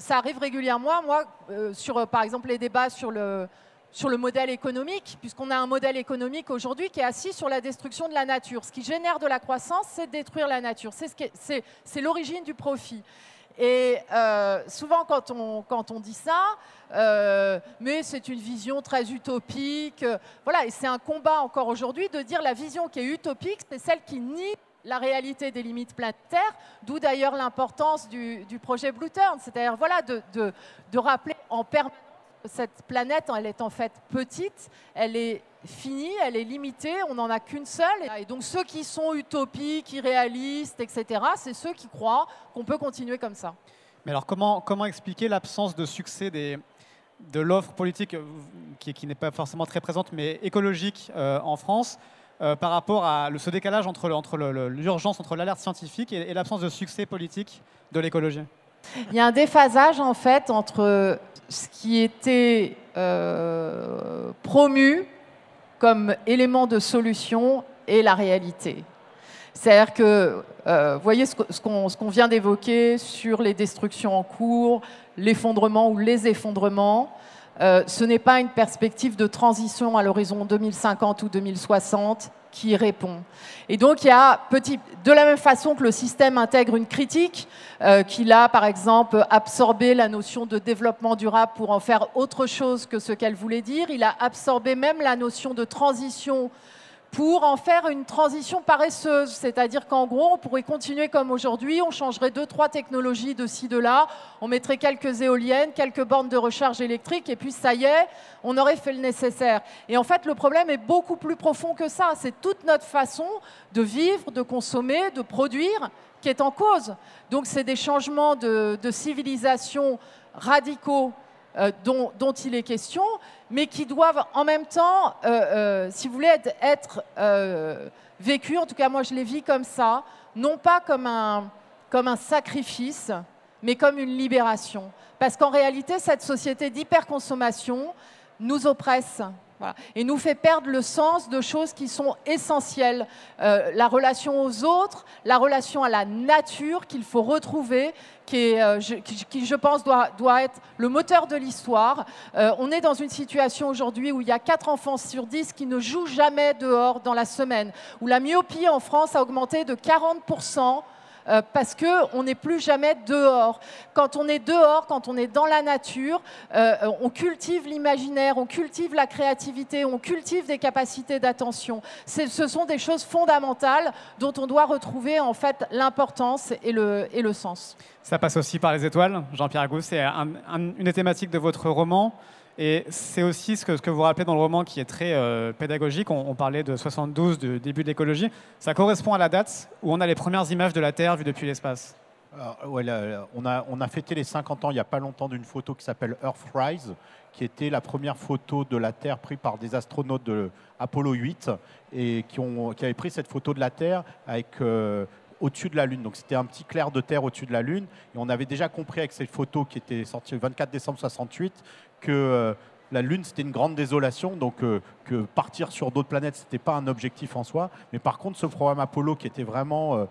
[0.00, 1.02] ça arrive régulièrement.
[1.02, 3.46] Moi, euh, sur euh, par exemple les débats sur le,
[3.92, 7.60] sur le modèle économique, puisqu'on a un modèle économique aujourd'hui qui est assis sur la
[7.60, 8.64] destruction de la nature.
[8.64, 10.92] Ce qui génère de la croissance, c'est détruire la nature.
[10.94, 13.02] C'est l'origine du profit.
[13.58, 16.56] Et euh, souvent, quand on, quand on dit ça,
[17.78, 20.04] mais c'est une vision très utopique.
[20.44, 23.78] Voilà, et c'est un combat encore aujourd'hui de dire la vision qui est utopique, c'est
[23.78, 29.38] celle qui nie la réalité des limites planétaires, d'où d'ailleurs l'importance du, projet Blue Turn,
[29.40, 30.52] c'est-à-dire voilà, de,
[30.98, 31.96] rappeler en permanence
[32.42, 37.14] que cette planète, elle est en fait petite, elle est finie, elle est limitée, on
[37.14, 38.10] n'en a qu'une seule.
[38.18, 43.18] Et donc ceux qui sont utopiques, irréalistes, etc., c'est ceux qui croient qu'on peut continuer
[43.18, 43.54] comme ça.
[44.06, 48.16] Mais alors, comment, expliquer l'absence de succès de l'offre politique
[48.78, 51.98] qui, qui n'est pas forcément très présente, mais écologique euh, en France,
[52.42, 54.08] euh, par rapport à ce décalage entre,
[54.68, 57.60] l'urgence, entre l'alerte scientifique et, l'absence de succès politique
[57.92, 58.40] de l'écologie
[59.10, 61.18] Il y a un déphasage en fait entre
[61.50, 65.06] ce qui était euh, promu
[65.78, 68.84] comme élément de solution et la réalité.
[69.52, 74.80] C'est-à-dire que, euh, voyez ce qu'on vient d'évoquer sur les destructions en cours,
[75.18, 77.12] l'effondrement ou les effondrements,
[77.60, 83.22] euh, ce n'est pas une perspective de transition à l'horizon 2050 ou 2060 qui répond.
[83.68, 84.40] Et donc, il y a
[85.04, 87.46] de la même façon que le système intègre une critique,
[87.80, 92.46] euh, qu'il a par exemple absorbé la notion de développement durable pour en faire autre
[92.46, 96.50] chose que ce qu'elle voulait dire, il a absorbé même la notion de transition
[97.10, 99.30] pour en faire une transition paresseuse.
[99.30, 103.68] C'est-à-dire qu'en gros, on pourrait continuer comme aujourd'hui, on changerait deux, trois technologies de ci,
[103.68, 104.06] de là,
[104.40, 108.08] on mettrait quelques éoliennes, quelques bornes de recharge électrique, et puis ça y est,
[108.44, 109.60] on aurait fait le nécessaire.
[109.88, 112.12] Et en fait, le problème est beaucoup plus profond que ça.
[112.14, 113.26] C'est toute notre façon
[113.72, 116.94] de vivre, de consommer, de produire qui est en cause.
[117.30, 119.98] Donc c'est des changements de, de civilisation
[120.34, 121.12] radicaux
[121.56, 123.02] euh, dont, il est question,
[123.50, 128.66] mais qui doivent en même temps, euh, euh, si vous voulez, être, être, vécus, en
[128.66, 130.04] tout cas moi je les vis comme ça,
[130.36, 131.50] non pas comme un,
[131.88, 133.10] comme un sacrifice,
[133.62, 134.92] mais comme une libération.
[135.18, 137.94] Parce qu'en réalité, cette société d'hyperconsommation
[138.38, 139.20] nous oppresse.
[139.60, 143.06] Voilà, et nous fait perdre le sens de choses qui sont essentielles.
[143.42, 147.92] Euh, la relation aux autres, la relation à la nature qu'il faut retrouver,
[148.24, 152.06] qui, euh, je, pense, doit, doit être le moteur de l'histoire.
[152.36, 155.52] Euh, on est dans une situation aujourd'hui où il y a 4 enfants sur 10
[155.52, 157.70] qui ne jouent jamais dehors dans la semaine,
[158.00, 160.22] où la myopie en France a augmenté de 40
[161.28, 163.60] euh, parce qu'on n'est plus jamais dehors.
[163.94, 166.20] Quand on est dehors, quand on est dans la nature,
[166.54, 171.82] euh, on cultive l'imaginaire, on cultive la créativité, on cultive des capacités d'attention.
[172.06, 177.22] Ce sont des choses fondamentales dont on doit retrouver en fait l'importance et le, et
[177.22, 177.76] le sens.
[178.02, 179.22] Ça passe aussi par les étoiles.
[179.34, 182.14] Jean-Pierre Gou, c'est un, un, une des thématiques de votre roman.
[182.62, 186.10] Et c'est aussi ce que, vous rappelez dans le roman qui est très euh, pédagogique.
[186.10, 188.30] On, parlait de 72, du début de l'écologie.
[188.58, 191.24] Ça correspond à la date où on a les premières images de la Terre vues
[191.24, 191.96] depuis l'espace.
[192.66, 196.18] On, a, fêté les 50 ans il n'y a pas longtemps d'une photo qui s'appelle
[196.22, 196.94] Earthrise,
[197.32, 201.50] qui était la première photo de la Terre prise par des astronautes de Apollo 8
[201.94, 205.06] et qui, ont, avaient pris cette photo de la Terre avec euh,
[205.40, 206.02] au-dessus de la Lune.
[206.02, 207.86] Donc c'était un petit clair de terre au-dessus de la Lune.
[208.14, 211.52] Et on avait déjà compris avec cette photo qui était sortie le 24 décembre 68
[212.00, 212.54] que euh,
[212.92, 216.74] la Lune c'était une grande désolation, donc euh, que partir sur d'autres planètes c'était pas
[216.74, 217.70] un objectif en soi.
[217.92, 220.04] Mais par contre ce programme Apollo qui était vraiment euh,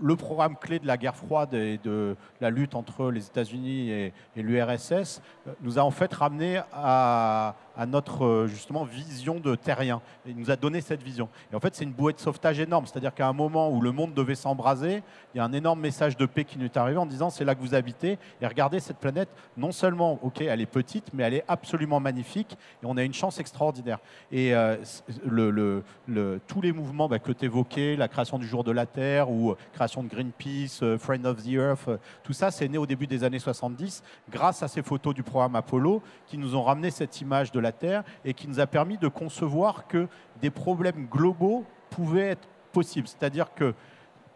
[0.00, 4.12] le programme clé de la guerre froide et de la lutte entre les États-Unis et,
[4.36, 5.20] et l'URSS
[5.60, 10.02] nous a en fait ramené à, à notre euh, justement vision de terrien.
[10.26, 11.28] Il nous a donné cette vision.
[11.52, 12.86] Et en fait, c'est une bouée de sauvetage énorme.
[12.86, 16.16] C'est-à-dire qu'à un moment où le monde devait s'embraser, il y a un énorme message
[16.16, 18.18] de paix qui nous est arrivé en disant c'est là que vous habitez.
[18.42, 22.58] Et regardez cette planète, non seulement, ok, elle est petite, mais elle est absolument magnifique.
[22.82, 24.00] Et on a une chance extraordinaire.
[24.32, 24.76] Et euh,
[25.24, 28.86] le, le, tous les mouvements bah, que tu évoquais, la création du jour de la
[28.86, 31.88] Terre ou création de Greenpeace, euh, Friend of the Earth,
[32.24, 35.54] tout ça, c'est né au début des années 70 grâce à ces photos du programme
[35.54, 37.67] Apollo qui nous ont ramené cette image de la
[38.24, 40.08] Et qui nous a permis de concevoir que
[40.40, 43.08] des problèmes globaux pouvaient être possibles.
[43.08, 43.74] C'est-à-dire que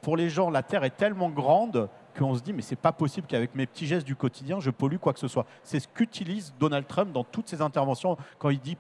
[0.01, 3.27] pour les gens, la Terre est tellement grande qu'on se dit mais c'est pas possible
[3.27, 5.47] qu'avec mes petits gestes du quotidien je pollue quoi que ce soit.
[5.63, 8.77] C'est ce qu'utilise Donald Trump dans toutes ses interventions quand il dit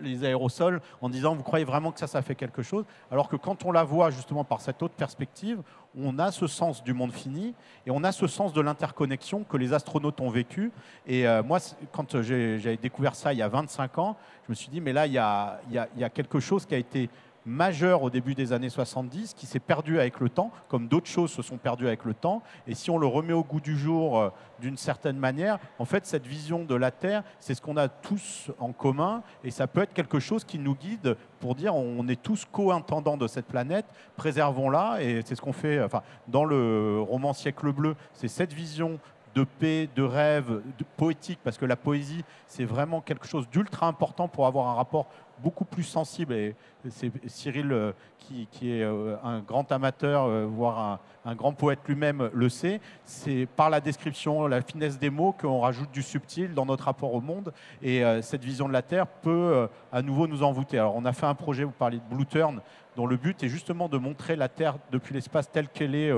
[0.00, 2.84] les aérosols en disant vous croyez vraiment que ça ça fait quelque chose?
[3.10, 5.62] Alors que quand on la voit justement par cette autre perspective,
[5.98, 7.54] on a ce sens du monde fini
[7.86, 10.72] et on a ce sens de l'interconnexion que les astronautes ont vécu
[11.06, 11.58] et euh, moi
[11.92, 15.06] quand j'ai découvert ça il y a 25 ans, je me suis dit mais là
[15.06, 17.10] il y a, il y a quelque chose qui a été
[17.44, 21.30] majeur au début des années 70 qui s'est perdu avec le temps, comme d'autres choses
[21.30, 22.42] se sont perdues avec le temps.
[22.66, 26.06] Et si on le remet au goût du jour euh, d'une certaine manière, en fait,
[26.06, 29.82] cette vision de la Terre, c'est ce qu'on a tous en commun et ça peut
[29.82, 33.86] être quelque chose qui nous guide pour dire on est tous co-intendants de cette planète,
[34.16, 35.02] préservons-la.
[35.02, 39.00] Et c'est ce qu'on fait enfin, dans le roman Siècle bleu, c'est cette vision
[39.34, 43.86] de paix, de rêve, de poétique, parce que la poésie, c'est vraiment quelque chose d'ultra
[43.86, 45.06] important pour avoir un rapport
[45.42, 46.34] beaucoup plus sensible.
[46.34, 46.54] Et
[46.88, 52.30] c'est Cyril, euh, qui, est euh, un grand amateur, euh, voire un, grand poète lui-même,
[52.32, 52.80] le sait.
[53.04, 57.12] C'est par la description, la finesse des mots qu'on rajoute du subtil dans notre rapport
[57.14, 57.52] au monde.
[57.82, 60.78] Et cette vision de la Terre peut à nouveau nous envoûter.
[60.78, 62.60] Alors, on a fait un projet, vous parlez de Blue Turn,
[62.96, 66.12] dont le but est justement de montrer la Terre depuis l'espace telle qu'elle est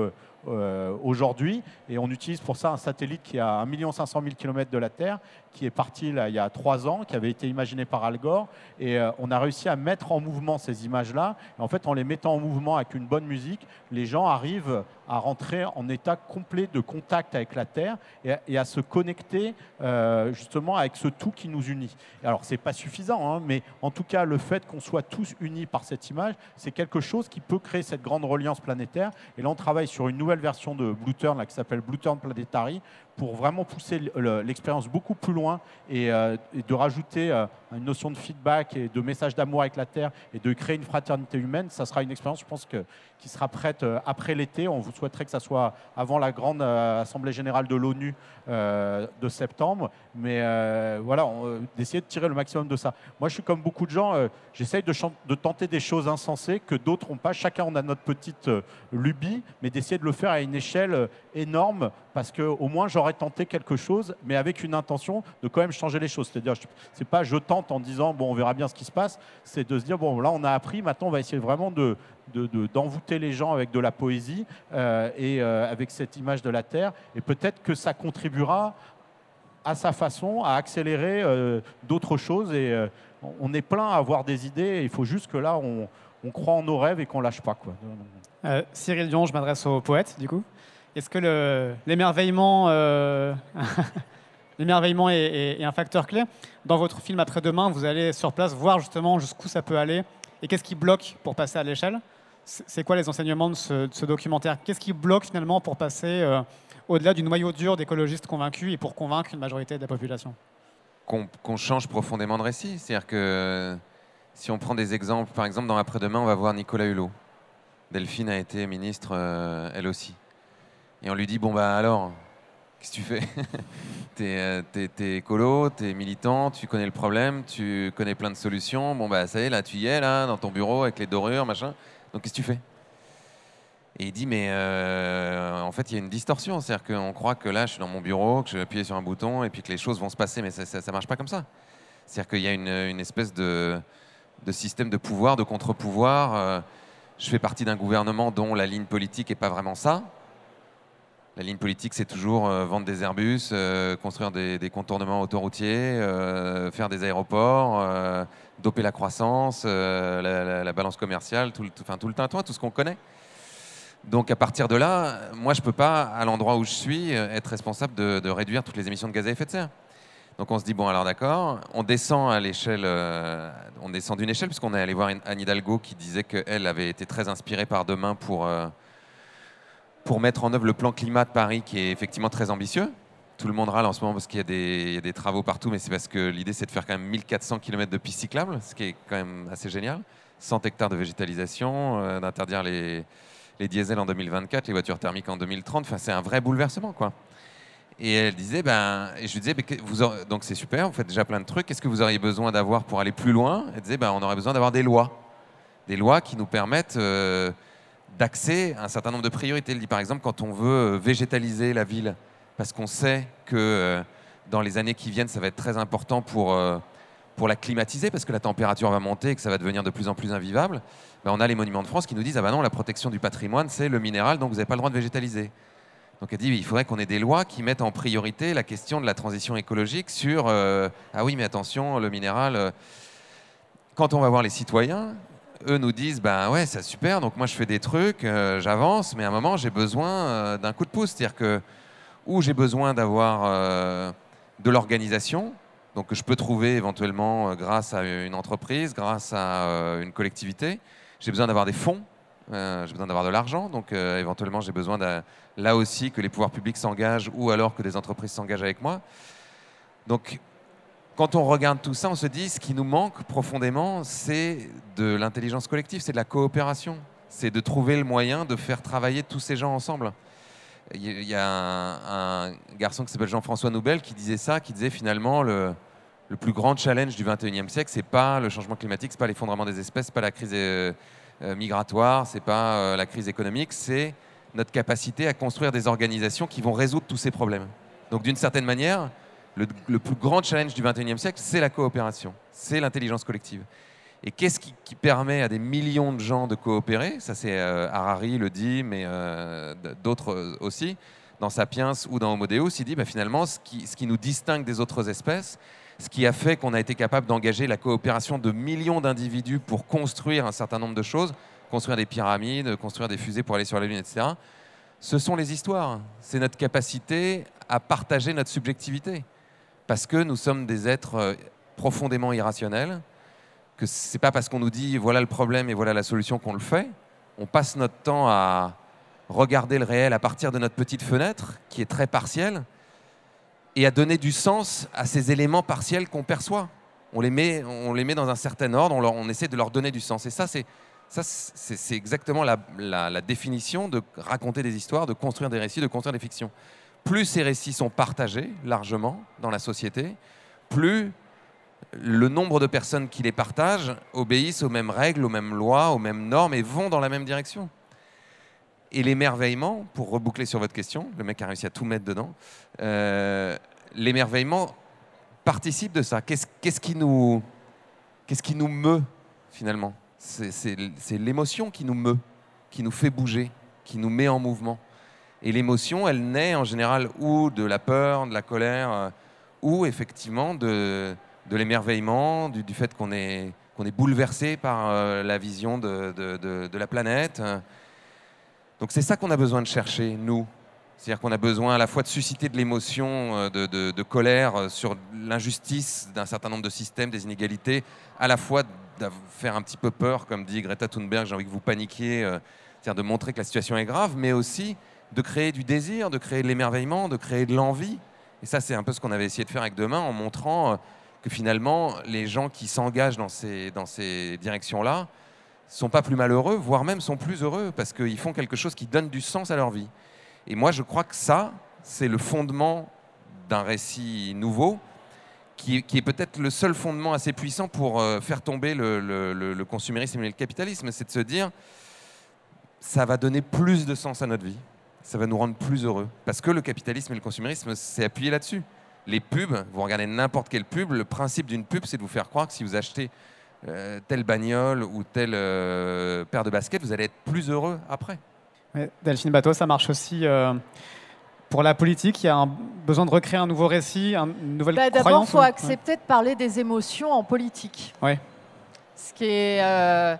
[1.03, 1.63] aujourd'hui.
[1.89, 4.89] Et on utilise pour ça un satellite qui a 1 500 000 km de la
[4.89, 5.19] Terre,
[5.55, 8.47] qui est parti il y a trois ans, qui avait été imaginé par Al Gore.
[8.79, 11.37] Et euh, on a réussi à mettre en mouvement ces images-là.
[11.57, 15.17] En fait, en les mettant en mouvement avec une bonne musique, les gens arrivent à
[15.17, 20.75] rentrer en état complet de contact avec la Terre et, à se connecter euh, justement
[20.75, 21.95] avec ce tout qui nous unit.
[22.23, 25.65] Alors, c'est pas suffisant, hein, mais en tout cas, le fait qu'on soit tous unis
[25.65, 29.11] par cette image, c'est quelque chose qui peut créer cette grande reliance planétaire.
[29.37, 31.97] Et là, on travaille sur une nouvelle version de Blue Turn là, qui s'appelle Blue
[31.97, 32.81] Turn Planetary
[33.17, 33.99] pour vraiment pousser
[34.43, 36.35] l'expérience beaucoup plus loin et, euh,
[36.67, 40.39] de rajouter euh, une notion de feedback et de message d'amour avec la Terre et
[40.39, 41.69] de créer une fraternité humaine.
[41.69, 42.83] Ça sera une expérience, je pense, que,
[43.17, 44.67] qui sera prête euh, après l'été.
[44.67, 48.15] On vous souhaiterait que ça soit avant la grande Assemblée générale de l'ONU
[48.47, 49.89] de septembre.
[50.13, 50.39] Mais
[50.99, 51.27] voilà,
[51.75, 52.93] d'essayer de tirer le maximum de ça.
[53.19, 54.13] Moi, je suis comme beaucoup de gens,
[54.53, 54.93] j'essaye de,
[55.27, 57.33] de, tenter des choses insensées que d'autres n'ont pas.
[57.33, 58.49] Chacun, on a notre petite
[58.91, 63.45] lubie, mais d'essayer de le faire à une échelle énorme parce qu'au moins j'aurais tenté
[63.45, 66.29] quelque chose, mais avec une intention de quand même changer les choses.
[66.31, 66.53] C'est-à-dire,
[66.93, 69.67] c'est pas je tente en disant bon, on verra bien ce qui se passe, c'est
[69.69, 71.97] de se dire bon, là on a appris, maintenant on va essayer vraiment de,
[72.33, 76.63] d'envoûter les gens avec de la poésie euh, et euh, avec cette image de la
[76.63, 78.75] Terre, et peut-être que ça contribuera
[79.63, 82.53] à sa façon à accélérer euh, d'autres choses.
[82.53, 82.87] Et
[83.39, 85.87] on est plein à avoir des idées, il faut juste que là on,
[86.23, 87.55] on croit en nos rêves et qu'on lâche pas.
[87.55, 87.73] Quoi.
[88.73, 90.43] Cyril Dion, je m'adresse au poète du coup.
[90.95, 92.67] Est-ce que l'émerveillement
[94.59, 96.23] l'émerveillement est, un facteur clé?
[96.65, 100.03] Dans votre film Après-demain, vous allez sur place voir justement jusqu'où ça peut aller
[100.41, 101.99] et qu'est-ce qui bloque pour passer à l'échelle?
[102.45, 104.59] C'est quoi les enseignements de ce, documentaire?
[104.63, 106.41] Qu'est-ce qui bloque finalement pour passer euh,
[106.87, 110.35] au-delà du noyau dur d'écologistes convaincus et pour convaincre une majorité de la population?
[111.07, 112.77] Qu'on change profondément de récit.
[112.77, 113.75] C'est-à-dire que
[114.35, 117.09] si on prend des exemples, par exemple dans Après-demain, on va voir Nicolas Hulot.
[117.91, 120.13] Delphine a été ministre, euh, elle aussi.
[121.01, 122.11] Et on lui dit, bon bah alors,
[122.79, 123.21] qu'est-ce que tu fais?
[124.15, 128.95] T'es euh, es, écolo, t'es militant, tu connais le problème, tu connais plein de solutions.
[128.95, 131.07] Bon bah ça y est, là tu y es, là, dans ton bureau, avec les
[131.07, 131.73] dorures, machin.
[132.15, 132.59] Donc qu'est-ce que tu fais?
[133.99, 136.61] Et il dit, mais euh, en fait, il y a une distorsion.
[136.61, 138.95] C'est-à-dire qu'on croit que là, je suis dans mon bureau, que je vais appuyer sur
[138.95, 141.17] un bouton et puis que les choses vont se passer, mais ça ne marche pas
[141.17, 141.43] comme ça.
[142.05, 143.81] C'est-à-dire qu'il y a une, espèce de,
[144.45, 146.35] de, système de pouvoir, de contre-pouvoir.
[146.35, 146.61] Euh,
[147.17, 150.01] je fais partie d'un gouvernement dont la ligne politique n'est pas vraiment ça.
[151.37, 156.71] La ligne politique, c'est toujours euh, vendre des Airbus, euh, construire des, contournements autoroutiers, euh,
[156.71, 157.85] faire des aéroports,
[158.63, 162.95] doper la croissance, la, balance commerciale, tout, enfin, tout le tintouin, tout ce qu'on connaît.
[164.05, 167.11] Donc à partir de là, moi, je ne peux pas, à l'endroit où je suis,
[167.11, 169.69] être responsable de, réduire toutes les émissions de gaz à effet de serre.
[170.37, 172.85] Donc on se dit, bon, alors d'accord, on descend à l'échelle,
[173.81, 177.05] on descend d'une échelle, puisqu'on est allé voir Anne Hidalgo qui disait qu'elle avait été
[177.05, 178.47] très inspirée par Demain pour
[180.05, 182.91] pour mettre en œuvre le plan climat de Paris qui est effectivement très ambitieux.
[183.39, 184.41] Tout le monde râle en ce moment parce qu'il y,
[184.97, 187.59] a des- travaux partout, mais c'est parce que l'idée c'est de faire quand même 1400
[187.59, 189.99] km de pistes cyclables, ce qui est quand même assez génial.
[190.39, 193.03] 100 hectares de végétalisation, euh, d'interdire les,
[193.59, 195.85] les diesels en 2024, les voitures thermiques en 2030.
[195.85, 197.11] Enfin, c'est un vrai bouleversement, quoi.
[197.97, 201.07] Et elle disait, ben, et je lui disais, ben, vous donc c'est super, vous faites
[201.07, 201.65] déjà plein de trucs.
[201.65, 203.65] Qu'est-ce que vous auriez besoin d'avoir pour aller plus loin?
[203.73, 205.17] Elle disait, ben, on aurait besoin d'avoir des lois,
[205.87, 207.51] des lois qui nous permettent euh,
[208.17, 209.71] d'accès à un certain nombre de priorités.
[209.71, 212.15] Elle dit, par exemple, quand on veut euh, végétaliser la ville,
[212.57, 214.03] parce qu'on sait que euh,
[214.49, 216.77] dans les années qui viennent, ça va être très important pour euh,
[217.35, 219.89] pour la climatiser, parce que la température va monter et que ça va devenir de
[219.89, 220.81] plus en plus invivable,
[221.25, 223.09] ben, on a les monuments de France qui nous disent ah ben non, la protection
[223.09, 225.51] du patrimoine, c'est le minéral, donc vous n'avez pas le droit de végétaliser.
[226.21, 229.01] Donc elle dit il faudrait qu'on ait des lois qui mettent en priorité la question
[229.01, 232.71] de la transition écologique sur ah oui mais attention le minéral.
[233.95, 235.13] quand on va voir les citoyens,
[235.67, 239.15] eux nous disent ben ouais c'est super donc moi je fais des trucs, euh, j'avance,
[239.15, 241.61] mais à un moment j'ai besoin euh, d'un coup de pouce, c'est-à-dire que
[242.25, 244.11] ou j'ai besoin d'avoir euh,
[244.59, 245.53] de l'organisation,
[245.95, 250.79] donc que je peux trouver éventuellement grâce à une entreprise, grâce à une collectivité.
[251.19, 252.01] J'ai besoin d'avoir des fonds,
[252.51, 254.97] j'ai besoin d'avoir de l'argent, donc éventuellement j'ai besoin
[255.57, 259.01] là aussi que les pouvoirs publics s'engagent ou alors que des entreprises s'engagent avec moi.
[260.07, 260.39] Donc
[261.15, 265.15] quand on regarde tout ça, on se dit ce qui nous manque profondément, c'est de
[265.15, 266.97] l'intelligence collective, c'est de la coopération,
[267.29, 270.11] c'est de trouver le moyen de faire travailler tous ces gens ensemble.
[270.93, 275.41] Il y a un, garçon qui s'appelle Jean-François Noubel qui disait ça, qui disait finalement
[275.41, 275.73] le,
[276.29, 279.65] le plus grand challenge du 21e siècle, c'est pas le changement climatique, c'est pas l'effondrement
[279.65, 280.93] des espèces, c'est pas la crise euh,
[281.41, 284.13] euh, migratoire, c'est pas euh, la crise économique, c'est
[284.53, 287.67] notre capacité à construire des organisations qui vont résoudre tous ces problèmes.
[288.11, 289.09] Donc d'une certaine manière,
[289.55, 293.63] le, plus grand challenge du 21e siècle, c'est la coopération, c'est l'intelligence collective.
[294.23, 297.19] Et qu'est-ce qui, permet à des millions de gens de coopérer?
[297.19, 300.97] Ça, c'est euh, Harari le dit, mais euh, d'autres euh, aussi.
[301.39, 304.79] Dans Sapiens ou dans Homo Deus, il dit bah, finalement ce qui nous distingue des
[304.79, 305.59] autres espèces,
[305.99, 309.85] ce qui a fait qu'on a été capable d'engager la coopération de millions d'individus pour
[309.85, 311.33] construire un certain nombre de choses,
[311.69, 314.27] construire des pyramides, construire des fusées pour aller sur la Lune, etc.
[315.01, 315.99] Ce sont les histoires.
[316.21, 319.23] C'est notre capacité à partager notre subjectivité.
[319.87, 321.33] Parce que nous sommes des êtres euh,
[321.75, 323.01] profondément irrationnels,
[323.77, 326.53] que c'est pas parce qu'on nous dit voilà le problème et voilà la solution qu'on
[326.53, 326.89] le fait.
[327.37, 328.77] On passe notre temps à
[329.29, 332.63] regarder le réel à partir de notre petite fenêtre, qui est très partielle,
[333.75, 336.69] et à donner du sens à ces éléments partiels qu'on perçoit.
[337.13, 339.91] On les, met, on les met dans un certain ordre, on, essaie de leur donner
[339.91, 340.25] du sens.
[340.25, 340.65] Et ça, c'est
[341.07, 346.13] ça, c'est exactement la définition de raconter des histoires, de construire des récits, de construire
[346.13, 346.49] des fictions.
[347.05, 350.15] Plus ces récits sont partagés largement dans la société,
[350.69, 351.13] plus
[351.93, 355.99] le nombre de personnes qui les partagent obéissent aux mêmes règles, aux mêmes lois, aux
[355.99, 357.69] mêmes normes et vont dans la même direction.
[358.91, 362.33] Et l'émerveillement, pour reboucler sur votre question, le mec a réussi à tout mettre dedans,
[362.81, 363.55] euh,
[363.93, 364.75] l'émerveillement
[365.43, 366.21] participe de ça.
[366.21, 367.43] Qu'est-ce qui, nous,
[368.27, 369.03] qui nous meut
[369.51, 369.93] finalement?
[370.17, 370.75] C'est
[371.11, 372.17] l'émotion qui nous meut,
[372.71, 373.51] qui nous fait bouger,
[373.83, 374.79] qui nous met en mouvement.
[375.45, 379.09] Et l'émotion, elle naît en général ou de la peur, de la colère, euh,
[379.61, 381.15] ou effectivement de,
[381.47, 386.77] de l'émerveillement, du, fait qu'on est, qu'on est bouleversé par euh, la vision de, de-
[386.77, 387.43] la planète.
[388.79, 390.47] Donc c'est ça qu'on a besoin de chercher, nous.
[390.97, 394.97] C'est-à-dire qu'on a besoin à la fois de susciter de l'émotion, euh, de, colère sur
[395.13, 397.83] l'injustice d'un certain nombre de systèmes, des inégalités,
[398.19, 401.45] à la fois de faire un petit peu peur, comme dit Greta Thunberg, j'ai envie
[401.45, 402.21] que vous paniquiez,
[402.81, 404.75] c'est-à-dire de montrer que la situation est grave, mais aussi
[405.15, 407.97] de créer du désir, de créer de l'émerveillement, de créer de l'envie.
[408.43, 410.73] Et ça, c'est un peu ce qu'on avait essayé de faire avec Demain en montrant
[410.73, 410.75] euh,
[411.23, 415.07] que finalement, les gens qui s'engagent dans ces, directions-là
[415.67, 418.85] sont pas plus malheureux, voire même sont plus heureux, parce qu'ils font quelque chose qui
[418.85, 419.87] donne du sens à leur vie.
[420.45, 422.91] Et moi, je crois que ça, c'est le fondement
[423.49, 424.77] d'un récit nouveau,
[425.55, 430.21] qui, est peut-être le seul fondement assez puissant pour euh, faire tomber le- le consumérisme
[430.23, 431.49] et le capitalisme, c'est de se dire,
[432.79, 434.57] ça va donner plus de sens à notre vie,
[435.05, 436.07] ça va nous rendre plus heureux.
[436.25, 438.61] Parce que le capitalisme et le consumérisme, c'est appuyé là-dessus.
[439.07, 442.27] Les pubs, vous regardez n'importe quelle pub, le principe d'une pub, c'est de vous faire
[442.27, 443.11] croire que si vous achetez
[443.67, 448.17] euh, telle bagnole ou telle euh, paire de baskets, vous allez être plus heureux après.
[448.73, 450.53] Mais Delphine Bateau, ça marche aussi euh,
[451.49, 452.23] pour la politique.
[452.23, 452.47] Il y a un
[452.87, 455.45] besoin de recréer un nouveau récit, un- une nouvelle Bah, D'abord, il faut ouais.
[455.45, 457.93] accepter de parler des émotions en politique.
[458.01, 458.19] Ouais.
[458.95, 459.61] Ce qui est.
[459.63, 460.15] euh,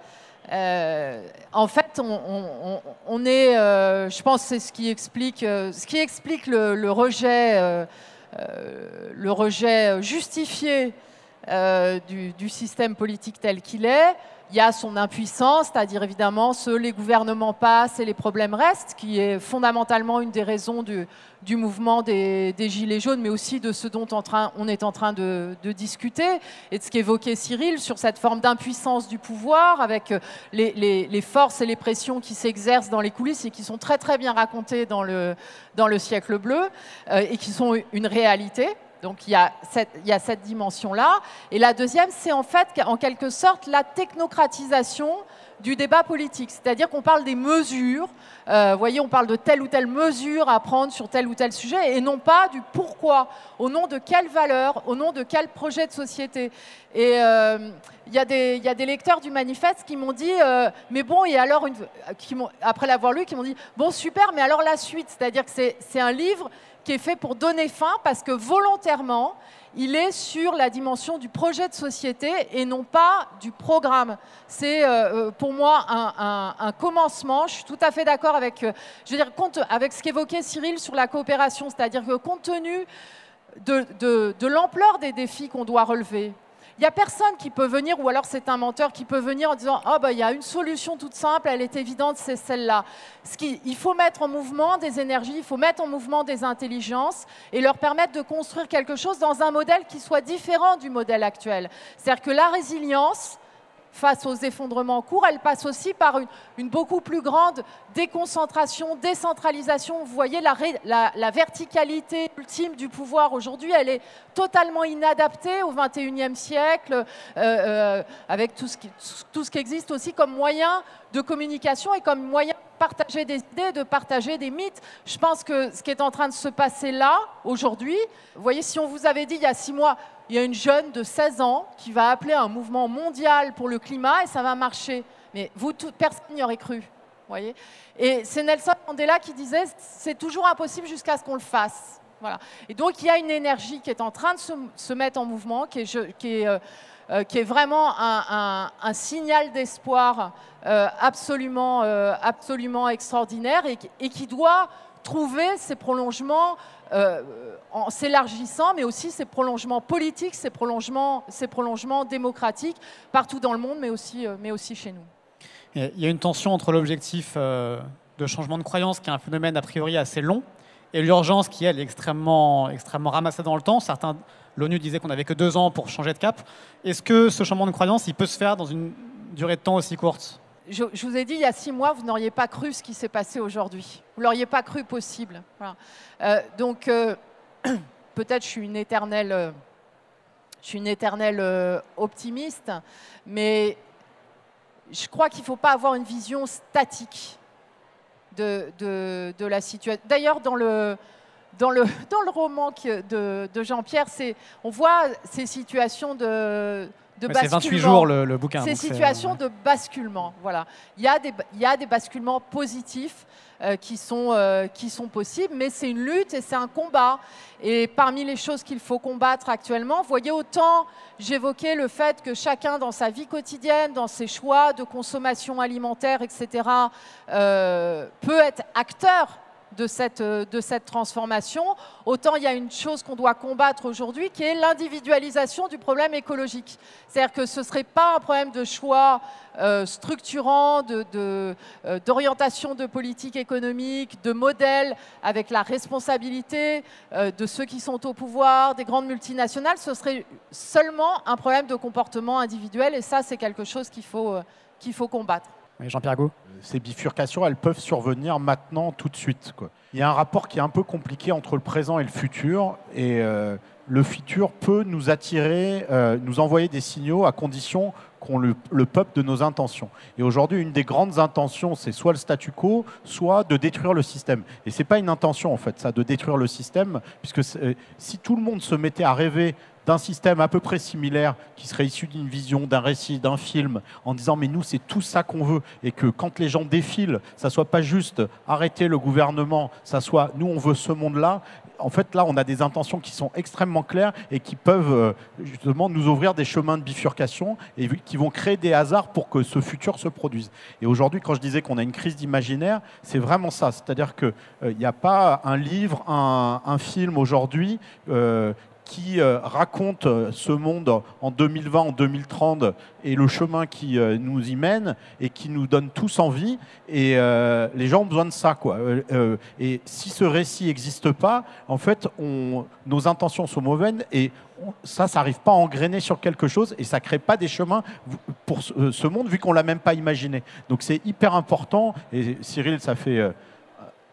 [0.52, 1.24] euh,
[1.54, 3.58] en fait, on, est.
[3.58, 5.72] euh, je pense c'est ce qui explique, euh,
[6.48, 7.88] le, rejet,
[9.14, 10.93] le rejet justifié
[12.08, 14.16] du système politique tel qu'il est.
[14.52, 18.96] il y a son impuissance, c'est-à-dire évidemment ce les gouvernements passent et les problèmes restent,
[18.96, 21.08] qui est fondamentalement une des raisons du,
[21.56, 24.08] mouvement des, Gilets jaunes, mais aussi de ce dont
[24.58, 26.39] on est en train de, discuter,
[26.72, 30.20] et de ce qu'évoquait Cyril sur cette forme d'impuissance du pouvoir, avec euh,
[30.54, 34.18] les, forces et les pressions qui s'exercent dans les coulisses et qui sont très très
[34.18, 35.36] bien racontées dans le,
[35.76, 36.70] dans le siècle bleu,
[37.10, 38.70] euh, et qui sont une réalité.
[39.06, 41.20] Donc il y a cette, dimension-là.
[41.51, 45.12] Et la deuxième, c'est en fait, en quelque sorte, la technocratisation
[45.60, 46.49] du débat politique.
[46.49, 48.10] C'est-à-dire qu'on parle des mesures,
[48.47, 51.51] euh, voyez, on parle de telle ou telle mesure à prendre sur tel ou tel
[51.51, 53.28] sujet, et non pas du pourquoi,
[53.60, 56.51] au nom de quelle valeur, au nom de quel projet de société?
[56.95, 57.70] Et euh,
[58.08, 61.68] il y, a des lecteurs du manifeste qui m'ont dit, euh, mais bon, et alors,
[62.60, 65.99] après l'avoir lu, qui m'ont dit, bon, super, mais alors la suite, c'est-à-dire que c'est
[65.99, 66.49] un livre
[66.86, 69.36] qui est fait pour donner fin parce que volontairement,
[69.75, 74.17] il est sur la dimension du projet de société et non pas du programme.
[74.47, 77.47] C'est euh, euh, pour moi un, commencement.
[77.47, 78.71] Je suis tout à fait d'accord avec, euh,
[79.69, 82.86] avec ce qu'évoquait Cyril sur la coopération, c'est-à-dire que compte tenu
[83.65, 86.33] de l'ampleur des défis qu'on doit relever,
[86.78, 89.49] il n'y a personne qui peut venir, ou alors c'est un menteur qui peut venir
[89.49, 92.36] en disant oh, bah, il y a une solution toute simple, elle est évidente, c'est
[92.36, 92.84] celle-là.
[93.41, 97.61] Il faut mettre en mouvement des énergies, il faut mettre en mouvement des intelligences et
[97.61, 101.69] leur permettre de construire quelque chose dans un modèle qui soit différent du modèle actuel.
[101.97, 103.39] C'est-à-dire que la résilience,
[103.96, 106.20] face aux effondrements en cours, elle passe aussi par
[106.58, 110.04] une, beaucoup plus grande déconcentration, décentralisation.
[110.04, 114.02] Vous voyez, la, verticalité ultime du pouvoir aujourd'hui, elle est
[114.34, 117.04] totalement inadaptée au XXIe siècle, euh,
[117.38, 118.89] euh, avec tout ce, qui,
[119.32, 120.84] tout ce qui existe aussi comme moyen
[121.14, 124.82] de communication et comme moyen de partager des idées, de partager des mythes.
[125.06, 127.98] Je pense que ce qui est en train de se passer là, aujourd'hui,
[128.36, 129.98] vous voyez, si on vous avait dit il y a six mois,
[130.30, 133.67] il y a une jeune de 16 ans qui va appeler un mouvement mondial pour
[133.67, 135.03] le climat et ça va marcher.
[135.34, 136.84] Mais vous, personne n'y aurait cru.
[137.28, 137.55] Voyez
[137.97, 142.01] et c'est Nelson Mandela qui disait c'est toujours impossible jusqu'à ce qu'on le fasse.
[142.19, 142.39] Voilà.
[142.69, 145.26] Et donc il y a une énergie qui est en train de se, mettre en
[145.26, 146.59] mouvement, qui est, euh,
[147.09, 150.34] euh, vraiment un, signal d'espoir
[150.65, 151.82] euh, absolument,
[152.21, 154.69] absolument extraordinaire et, qui doit
[155.03, 156.57] trouver ses prolongements
[156.91, 157.21] euh,
[157.71, 162.77] en s'élargissant, mais aussi ses prolongements politiques, ses prolongements, ses prolongements démocratiques
[163.11, 165.01] partout dans le monde, mais aussi, euh, mais aussi chez nous.
[165.75, 167.81] Il y a une tension entre l'objectif euh,
[168.17, 170.41] de changement de croyance, qui est un phénomène a priori assez long,
[170.93, 173.81] et l'urgence qui, elle, est extrêmement, extrêmement ramassée dans le temps.
[173.81, 174.15] Certains,
[174.55, 176.47] l'ONU disait qu'on n'avait que deux ans pour changer de cap.
[176.86, 178.93] Est-ce que ce changement de croyance, il peut se faire dans une
[179.33, 180.39] durée de temps aussi courte?
[180.70, 182.93] Je, vous ai dit, il y a six mois, vous n'auriez pas cru ce qui
[182.93, 184.01] s'est passé aujourd'hui.
[184.16, 185.43] Vous l'auriez pas cru possible.
[186.22, 187.16] Euh, donc, euh,
[188.16, 189.51] peut-être je suis une éternelle, euh,
[190.61, 192.72] je suis une éternelle optimiste,
[193.26, 193.78] mais
[194.91, 197.38] je crois qu'il ne faut pas avoir une vision statique
[198.36, 200.01] de, la situation.
[200.05, 200.97] D'ailleurs, dans le,
[202.34, 204.07] roman de Jean-Pierre,
[204.63, 206.89] on voit ces situations de
[207.20, 208.63] de C'est 28 jours le, bouquin.
[208.63, 210.66] Ces situations de basculement, voilà.
[210.97, 213.26] Il y a des, il y a des basculements positifs
[213.61, 217.20] euh, qui, sont, euh, qui sont possibles, mais c'est une lutte et c'est un combat.
[217.63, 220.86] Et parmi les choses qu'il faut combattre actuellement, vous voyez, autant
[221.20, 226.22] j'évoquais le fait que chacun dans sa vie quotidienne, dans ses choix de consommation alimentaire,
[226.22, 226.68] etc.,
[227.30, 229.39] euh, peut être acteur
[229.78, 231.63] de cette, euh, de cette transformation,
[232.05, 236.13] autant il y a une chose qu'on doit combattre aujourd'hui qui est l'individualisation du problème
[236.13, 236.78] écologique.
[237.07, 239.21] C'est-à-dire que ce ne serait pas un problème de choix
[239.59, 240.82] euh, structurant,
[242.05, 248.05] d'orientation de, de, politique économique, de modèle avec la responsabilité euh, de ceux qui sont
[248.05, 253.21] au pouvoir, des grandes multinationales, ce serait seulement un problème de comportement individuel et ça
[253.23, 254.38] c'est quelque chose qu'il faut,
[254.80, 255.49] qu'il faut combattre.
[255.82, 259.53] Jean-Pierre Gaud Ces bifurcations, elles peuvent survenir maintenant, tout de suite.
[259.93, 262.09] Il y a un rapport qui est un peu compliqué entre le présent et le
[262.09, 262.78] futur.
[262.93, 263.57] Et euh,
[263.88, 268.86] le futur peut nous attirer, euh, nous envoyer des signaux à condition qu'on le, le,
[268.86, 269.89] peuple de nos intentions.
[270.17, 274.01] Et aujourd'hui, une des grandes intentions, c'est soit le statu quo, soit de détruire le
[274.01, 274.43] système.
[274.65, 277.73] Et ce n'est pas une intention, en fait, ça, de détruire le système, puisque euh,
[277.97, 279.55] si tout le monde se mettait à rêver
[279.86, 283.81] d'un système à peu près similaire qui serait issu d'une vision, d'un récit, d'un film,
[284.03, 287.19] en disant mais nous c'est tout ça qu'on veut et que quand les gens défilent,
[287.36, 291.41] ça soit pas juste arrêter le gouvernement, ça soit nous on veut ce monde-là.
[291.77, 295.13] En fait, là, on a des intentions qui sont extrêmement claires et qui peuvent euh,
[295.43, 299.43] justement nous ouvrir des chemins de bifurcation et qui vont créer des hasards pour que
[299.43, 300.51] ce futur se produise.
[300.81, 303.73] Et aujourd'hui, quand je disais qu'on a une crise d'imaginaire, c'est vraiment ça.
[303.73, 304.33] C'est-à-dire qu'il
[304.77, 307.79] n'y a pas un livre, un, film aujourd'hui
[308.09, 308.53] euh,
[308.86, 312.63] qui euh, raconte euh, ce monde en 2020, en 2030
[313.03, 316.57] et le chemin qui euh, nous y mène et qui nous donne tous envie.
[316.88, 317.15] Et
[317.75, 318.53] les gens ont besoin de ça.
[318.53, 318.77] Quoi.
[319.59, 324.31] et si ce récit n'existe pas, en fait, nos intentions sont mauvaises et
[324.83, 327.47] ça, ça n'arrive pas à engrainer sur quelque chose et ça ne crée pas des
[327.47, 327.83] chemins
[328.45, 330.43] pour ce monde vu qu'on ne l'a même pas imaginé.
[330.69, 331.95] Donc c'est hyper important.
[332.13, 333.33] Et Cyril, ça fait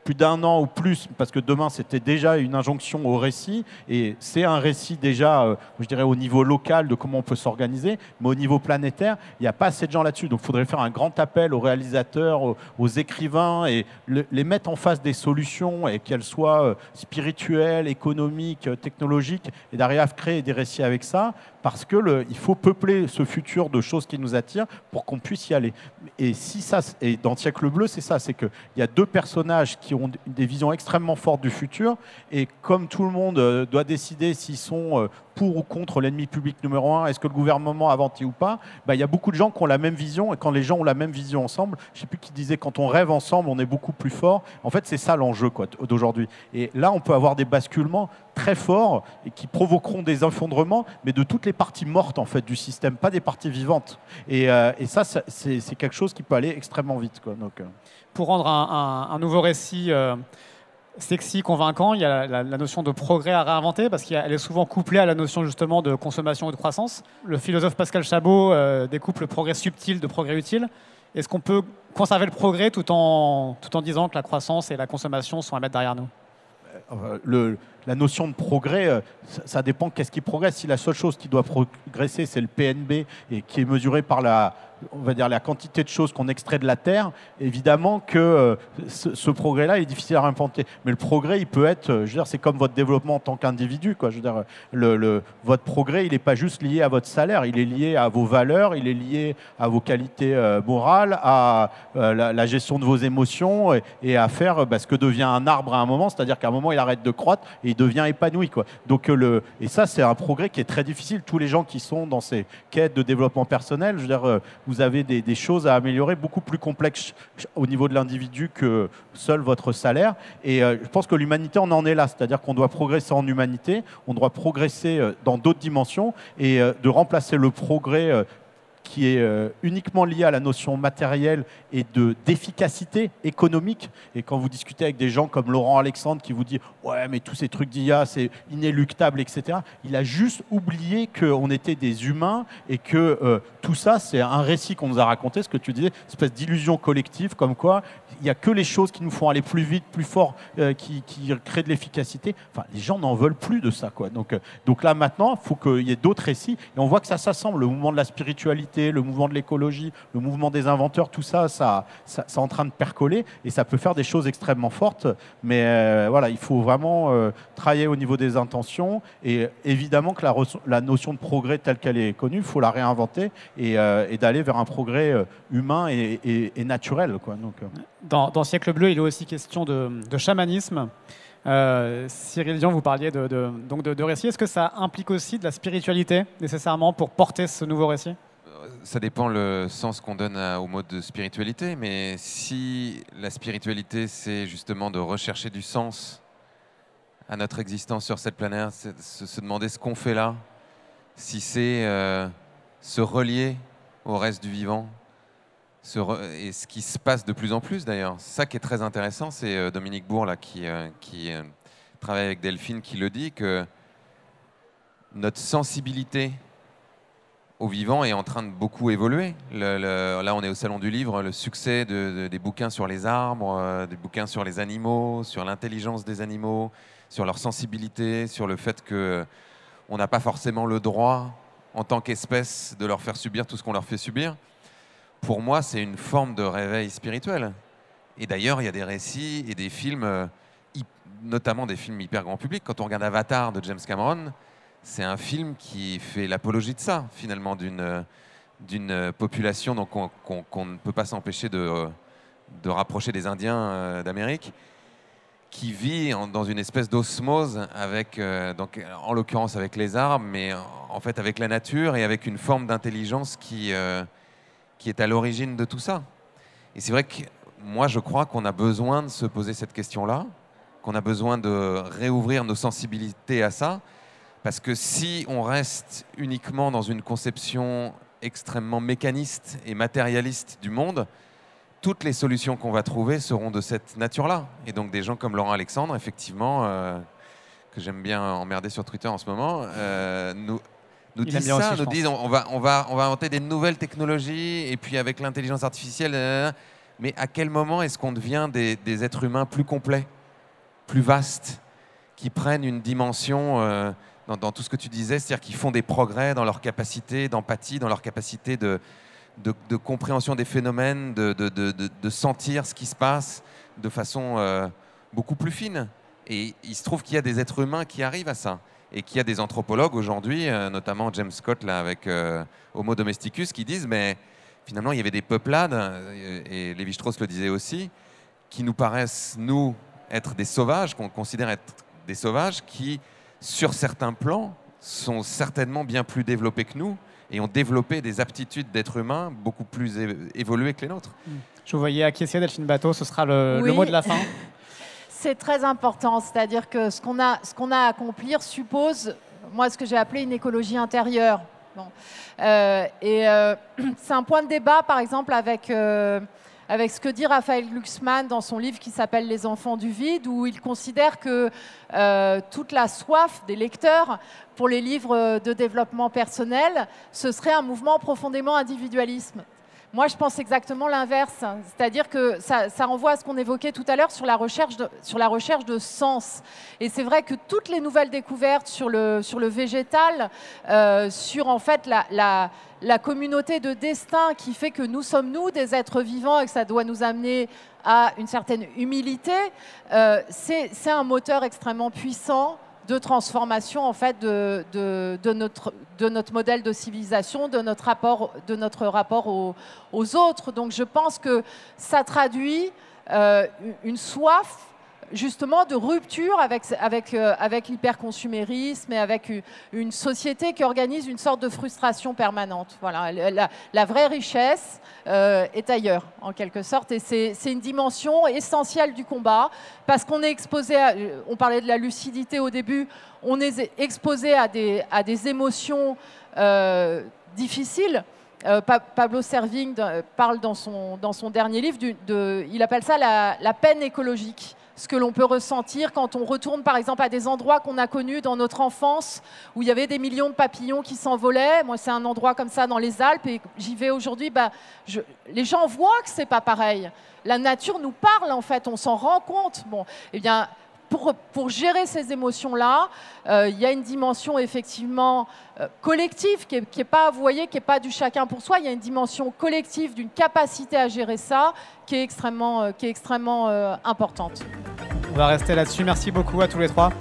[0.05, 4.17] plus d'un an ou plus, parce que demain c'était déjà une injonction au récit, et
[4.19, 7.99] c'est un récit déjà, euh, je dirais, au niveau local de comment on peut s'organiser,
[8.21, 10.29] mais au niveau planétaire, il n'y a pas assez de gens là-dessus.
[10.29, 12.43] Donc il faudrait faire un grand appel aux réalisateurs,
[12.79, 18.69] aux, écrivains, et les mettre en face des solutions, et qu'elles soient euh, spirituelles, économiques,
[18.81, 23.25] technologiques, et d'arriver à créer des récits avec ça, parce que il faut peupler ce
[23.25, 25.73] futur de choses qui nous attirent pour qu'on puisse y aller.
[26.19, 29.79] Et si ça, et dans Siècle Bleu, c'est ça, c'est qu'il y a deux personnages
[29.79, 31.97] qui ont des visions extrêmement fortes du futur,
[32.31, 36.27] et comme tout le monde euh, doit décider s'ils sont euh, pour ou contre l'ennemi
[36.27, 39.07] public numéro un, est-ce que le gouvernement a menti ou pas, bah, il y a
[39.07, 41.13] beaucoup de gens qui ont la même vision, et quand les gens ont la même
[41.13, 44.11] vision ensemble, je sais plus qui disait, quand on rêve ensemble, on est beaucoup plus
[44.11, 44.43] fort.
[44.63, 45.51] En fait, c'est ça l'enjeu
[45.89, 46.29] d'aujourd'hui.
[46.55, 51.13] Et là, on peut avoir des basculements très forts et qui provoqueront des effondrements, mais
[51.13, 53.99] de toutes les parties mortes en fait du système, pas des parties vivantes.
[54.29, 57.21] Et, euh, ça, c'est quelque chose qui peut aller extrêmement vite.
[57.23, 57.35] Quoi.
[57.35, 57.65] Donc, euh.
[58.15, 60.17] Pour rendre un, nouveau récit euh,
[60.99, 64.67] sexy, convaincant, il y a la, notion de progrès à réinventer parce qu'elle est souvent
[64.67, 67.03] couplée à la notion justement de consommation et de croissance.
[67.25, 68.55] Le philosophe Pascal Chabot
[68.87, 70.69] découpe le progrès subtil de progrès utile.
[71.15, 71.63] Est-ce qu'on peut
[71.95, 75.57] conserver le progrès tout en, tout en disant que la croissance et la consommation sont
[75.57, 76.09] à mettre derrière nous?
[77.25, 79.01] Le, la notion de progrès, euh,
[79.45, 80.57] ça, dépend qu'est-ce qui progresse.
[80.57, 84.21] Si la seule chose qui doit progresser, c'est le PNB et qui est mesuré par
[84.21, 84.55] la,
[84.93, 88.57] on va dire, la quantité de choses qu'on extrait de la Terre, évidemment que euh,
[88.89, 90.65] ce, progrès-là est difficile à réinventer.
[90.85, 93.21] Mais le progrès, il peut être, euh, je veux dire, c'est comme votre développement en
[93.21, 93.97] tant qu'individu.
[93.97, 94.11] Quoi.
[94.11, 94.45] Je veux dire,
[95.45, 98.25] votre progrès, il n'est pas juste lié à votre salaire, il est lié à vos
[98.25, 100.35] valeurs, il est lié à vos qualités
[100.67, 103.73] morales, à la, gestion de vos émotions
[104.03, 106.51] et, à faire bah, ce que devient un arbre à un moment, c'est-à-dire qu'à un
[106.51, 108.49] moment, il arrête de croître et il devient épanoui.
[108.49, 108.65] Quoi.
[108.87, 111.23] Donc, euh, le, et ça, c'est un progrès qui est très difficile.
[111.25, 114.41] Tous les gens qui sont dans ces quêtes de développement personnel, je veux dire, euh,
[114.73, 117.15] vous avez des, choses à améliorer beaucoup plus complexes
[117.57, 120.15] au niveau de l'individu que seul votre salaire.
[120.45, 122.09] Et euh, je pense que l'humanité, on en est là.
[122.09, 127.37] C'est-à-dire qu'on doit progresser en humanité, on doit progresser dans d'autres dimensions et de remplacer
[127.37, 128.25] le progrès
[128.83, 133.91] qui est euh, uniquement lié à la notion matérielle et de d'efficacité économique.
[134.15, 137.21] Et quand vous discutez avec des gens comme Laurent Alexandre qui vous dit ouais mais
[137.21, 139.59] tous ces trucs d'IA c'est inéluctable etc.
[139.85, 144.43] Il a juste oublié qu'on était des humains et que euh, tout ça c'est un
[144.43, 147.83] récit qu'on nous a raconté, ce que tu disais, espèce d'illusion collective comme quoi
[148.23, 150.75] il n'y a que les choses qui nous font aller plus vite, plus fort, euh,
[150.75, 152.37] qui, qui, créent de l'efficacité.
[152.53, 153.91] Enfin, les gens n'en veulent plus de ça.
[153.91, 154.11] Quoi.
[154.11, 156.57] Donc, donc là maintenant, il faut qu'il y ait d'autres récits.
[156.77, 157.59] Et on voit que ça s'assemble.
[157.59, 161.49] Le mouvement de la spiritualité, le mouvement de l'écologie, le mouvement des inventeurs, tout ça,
[161.49, 165.07] ça, ça, c'est en train de percoler et ça peut faire des choses extrêmement fortes.
[165.43, 170.25] Mais euh, voilà, il faut vraiment euh, travailler au niveau des intentions et évidemment que
[170.67, 174.19] la, notion de progrès telle qu'elle est connue, il faut la réinventer et, euh, et
[174.19, 175.15] d'aller vers un progrès
[175.51, 177.19] humain et, naturel.
[177.23, 177.35] Quoi.
[177.35, 177.55] Donc,
[178.03, 180.89] dans, dans, Siècle bleu, il est aussi question de, chamanisme.
[181.45, 184.29] Cyril Dion, vous parliez de, de donc de, de récit.
[184.29, 188.15] Est-ce que ça implique aussi de la spiritualité nécessairement pour porter ce nouveau récit?
[188.85, 194.47] Ça dépend le sens qu'on donne au mot de spiritualité, mais si la spiritualité, c'est
[194.47, 196.21] justement de rechercher du sens
[197.29, 200.35] à notre existence sur cette planète, se, se demander ce qu'on fait là,
[201.15, 202.29] si c'est euh,
[202.81, 203.57] se relier
[204.05, 204.89] au reste du vivant,
[206.35, 208.17] et ce qui se passe de plus en plus d'ailleurs.
[208.19, 211.31] Ça qui est très intéressant, c'est euh, Dominique Bourg là, qui, euh, qui
[212.01, 213.65] travaille avec Delphine qui le dit, que
[215.15, 216.33] notre sensibilité
[217.63, 219.37] au vivant est en train de beaucoup évoluer.
[219.53, 223.87] là, on est au Salon du Livre, le succès des bouquins sur les arbres, euh,
[223.87, 226.73] des bouquins sur les animaux, sur l'intelligence des animaux,
[227.09, 229.25] sur leur sensibilité, sur le fait que
[229.89, 231.31] on n'a pas forcément le droit,
[231.73, 234.35] en tant qu'espèce, de leur faire subir tout ce qu'on leur fait subir.
[235.21, 237.53] Pour moi, c'est une forme de réveil spirituel.
[238.19, 240.27] Et d'ailleurs, il y a des récits et des films, euh,
[241.23, 242.65] notamment des films hyper grand public.
[242.67, 244.33] Quand on regarde Avatar de James Cameron,
[244.83, 251.05] c'est un film qui fait l'apologie de ça, finalement, d'une population qu'on ne peut pas
[251.05, 251.89] s'empêcher de,
[252.63, 254.53] de, rapprocher des Indiens euh, d'Amérique,
[255.51, 258.55] qui vit dans une espèce d'osmose euh,
[259.05, 260.53] en l'occurrence avec les arbres, mais
[260.89, 264.03] en fait avec la nature et avec une forme d'intelligence qui, euh,
[264.79, 266.03] qui est à l'origine de tout ça.
[266.75, 267.23] Et c'est vrai que
[267.63, 270.27] moi, je crois qu'on a besoin de se poser cette question-là,
[270.83, 273.81] qu'on a besoin de réouvrir nos sensibilités à ça,
[274.43, 281.07] Parce que si on reste uniquement dans une conception extrêmement mécaniste et matérialiste du monde,
[281.81, 284.47] toutes les solutions qu'on va trouver seront de cette nature-là.
[284.67, 286.99] Et donc des gens comme Laurent Alexandre, effectivement, euh,
[287.73, 290.61] que j'aime bien emmerder sur Twitter en ce moment, euh, nous,
[291.17, 294.67] nous disent ça, nous disent on, va, on, va, on va inventer des nouvelles technologies,
[294.69, 296.53] et puis avec l'intelligence artificielle, euh,
[297.01, 300.07] mais à quel moment est-ce qu'on devient des, des, êtres humains plus complets,
[300.87, 301.61] plus vastes,
[302.15, 303.95] qui prennent une dimension
[304.29, 307.79] dans, tout ce que tu disais, c'est-à-dire qu'ils font des progrès dans leur capacité d'empathie,
[307.79, 308.79] dans leur capacité de,
[309.83, 313.43] compréhension des phénomènes, de, de, sentir ce qui se passe
[313.79, 314.69] de façon euh,
[315.13, 315.89] beaucoup plus fine.
[316.27, 318.61] Et il se trouve qu'il y a des êtres humains qui arrivent à ça.
[318.93, 322.45] Et qu'il y a des anthropologues aujourd'hui, euh, notamment James Scott là, avec euh,
[322.75, 324.19] Homo domesticus, qui disent mais
[324.67, 325.73] finalement il y avait des peuplades,
[326.49, 327.91] et Lévi-Strauss le disait aussi,
[328.51, 329.75] qui nous paraissent, nous,
[330.11, 331.75] être des sauvages, qu'on considère être
[332.07, 333.01] des sauvages, qui,
[333.43, 336.97] sur certains plans, sont certainement bien plus développés que nous,
[337.31, 339.99] et ont développé des aptitudes d'être humain beaucoup plus
[340.35, 341.11] évoluées que les nôtres.
[341.27, 341.39] Hmm.
[341.65, 344.17] Je vous voyais acquiescer, Delphine Bateau, ce sera le, mot de la fin.
[345.09, 349.15] C'est très important, c'est-à-dire que ce qu'on a, ce qu'on a à accomplir suppose,
[349.53, 351.41] moi, ce que j'ai appelé une écologie intérieure.
[351.77, 351.87] Bon.
[352.41, 353.55] Euh, et euh,
[353.99, 355.71] c'est un point de débat, par exemple, avec...
[355.71, 356.21] Euh,
[356.69, 360.27] avec ce que dit Raphaël Glucksmann dans son livre qui s'appelle Les enfants du vide,
[360.27, 361.51] où il considère que
[361.93, 364.19] euh, toute la soif des lecteurs
[364.57, 369.35] pour les livres de développement personnel, ce serait un mouvement profondément individualiste.
[369.95, 371.45] Moi, je pense exactement l'inverse.
[371.77, 374.77] C'est-à-dire que ça, renvoie à ce qu'on évoquait tout à l'heure sur, la recherche
[375.67, 376.43] de, sens.
[376.81, 380.31] Et c'est vrai que toutes les nouvelles découvertes sur le, végétal,
[380.71, 382.51] euh, sur en fait la,
[383.03, 386.65] communauté de destin qui fait que nous sommes nous des êtres vivants et que ça
[386.65, 387.51] doit nous amener
[387.85, 389.33] à une certaine humilité,
[389.93, 392.57] euh, c'est un moteur extrêmement puissant
[392.89, 398.33] de transformation en fait de, de, notre, de notre modèle de civilisation, de notre rapport,
[398.47, 400.53] de notre rapport aux, autres.
[400.53, 401.43] Donc je pense que
[401.77, 402.73] ça traduit
[403.11, 403.47] euh,
[403.85, 404.72] une soif
[405.13, 409.31] justement de rupture avec, avec, euh, avec l'hyperconsumérisme et avec
[409.73, 412.77] une, société qui organise une sorte de frustration permanente.
[412.81, 413.13] Voilà,
[413.73, 419.05] la, vraie richesse euh, est ailleurs, en quelque sorte, et c'est une dimension essentielle du
[419.05, 419.51] combat,
[419.87, 420.95] parce qu'on est exposé, à,
[421.29, 422.89] on parlait de la lucidité au début,
[423.23, 425.97] on est exposé à des, émotions
[426.37, 427.03] euh,
[427.37, 428.05] difficiles.
[428.97, 429.73] Pablo Servigne
[430.17, 435.13] parle dans son, dernier livre, de, il appelle ça la peine écologique ce que l'on
[435.13, 438.61] peut ressentir quand on retourne par exemple à des endroits qu'on a connus dans notre
[438.61, 439.23] enfance,
[439.55, 441.63] où il y avait des millions de papillons qui s'envolaient.
[441.63, 444.51] Moi, c'est un endroit comme ça dans les Alpes, et j'y vais aujourd'hui, bah,
[445.29, 446.91] les gens voient que c'est pas pareil.
[447.25, 449.63] La nature nous parle, en fait, on s'en rend compte.
[449.67, 450.49] Bon, eh bien,
[451.33, 452.89] pour, gérer ces émotions-là,
[453.27, 455.27] euh, il y a une dimension effectivement
[455.61, 458.59] euh, collective qui n'est pas, vous voyez, qui n'est pas du chacun pour soi.
[458.59, 461.53] Il y a une dimension collective d'une capacité à gérer ça
[461.87, 463.49] qui est extrêmement, euh, qui est extrêmement
[463.85, 464.45] importante.
[465.13, 465.85] On va rester là-dessus.
[465.85, 466.93] Merci beaucoup à tous les trois.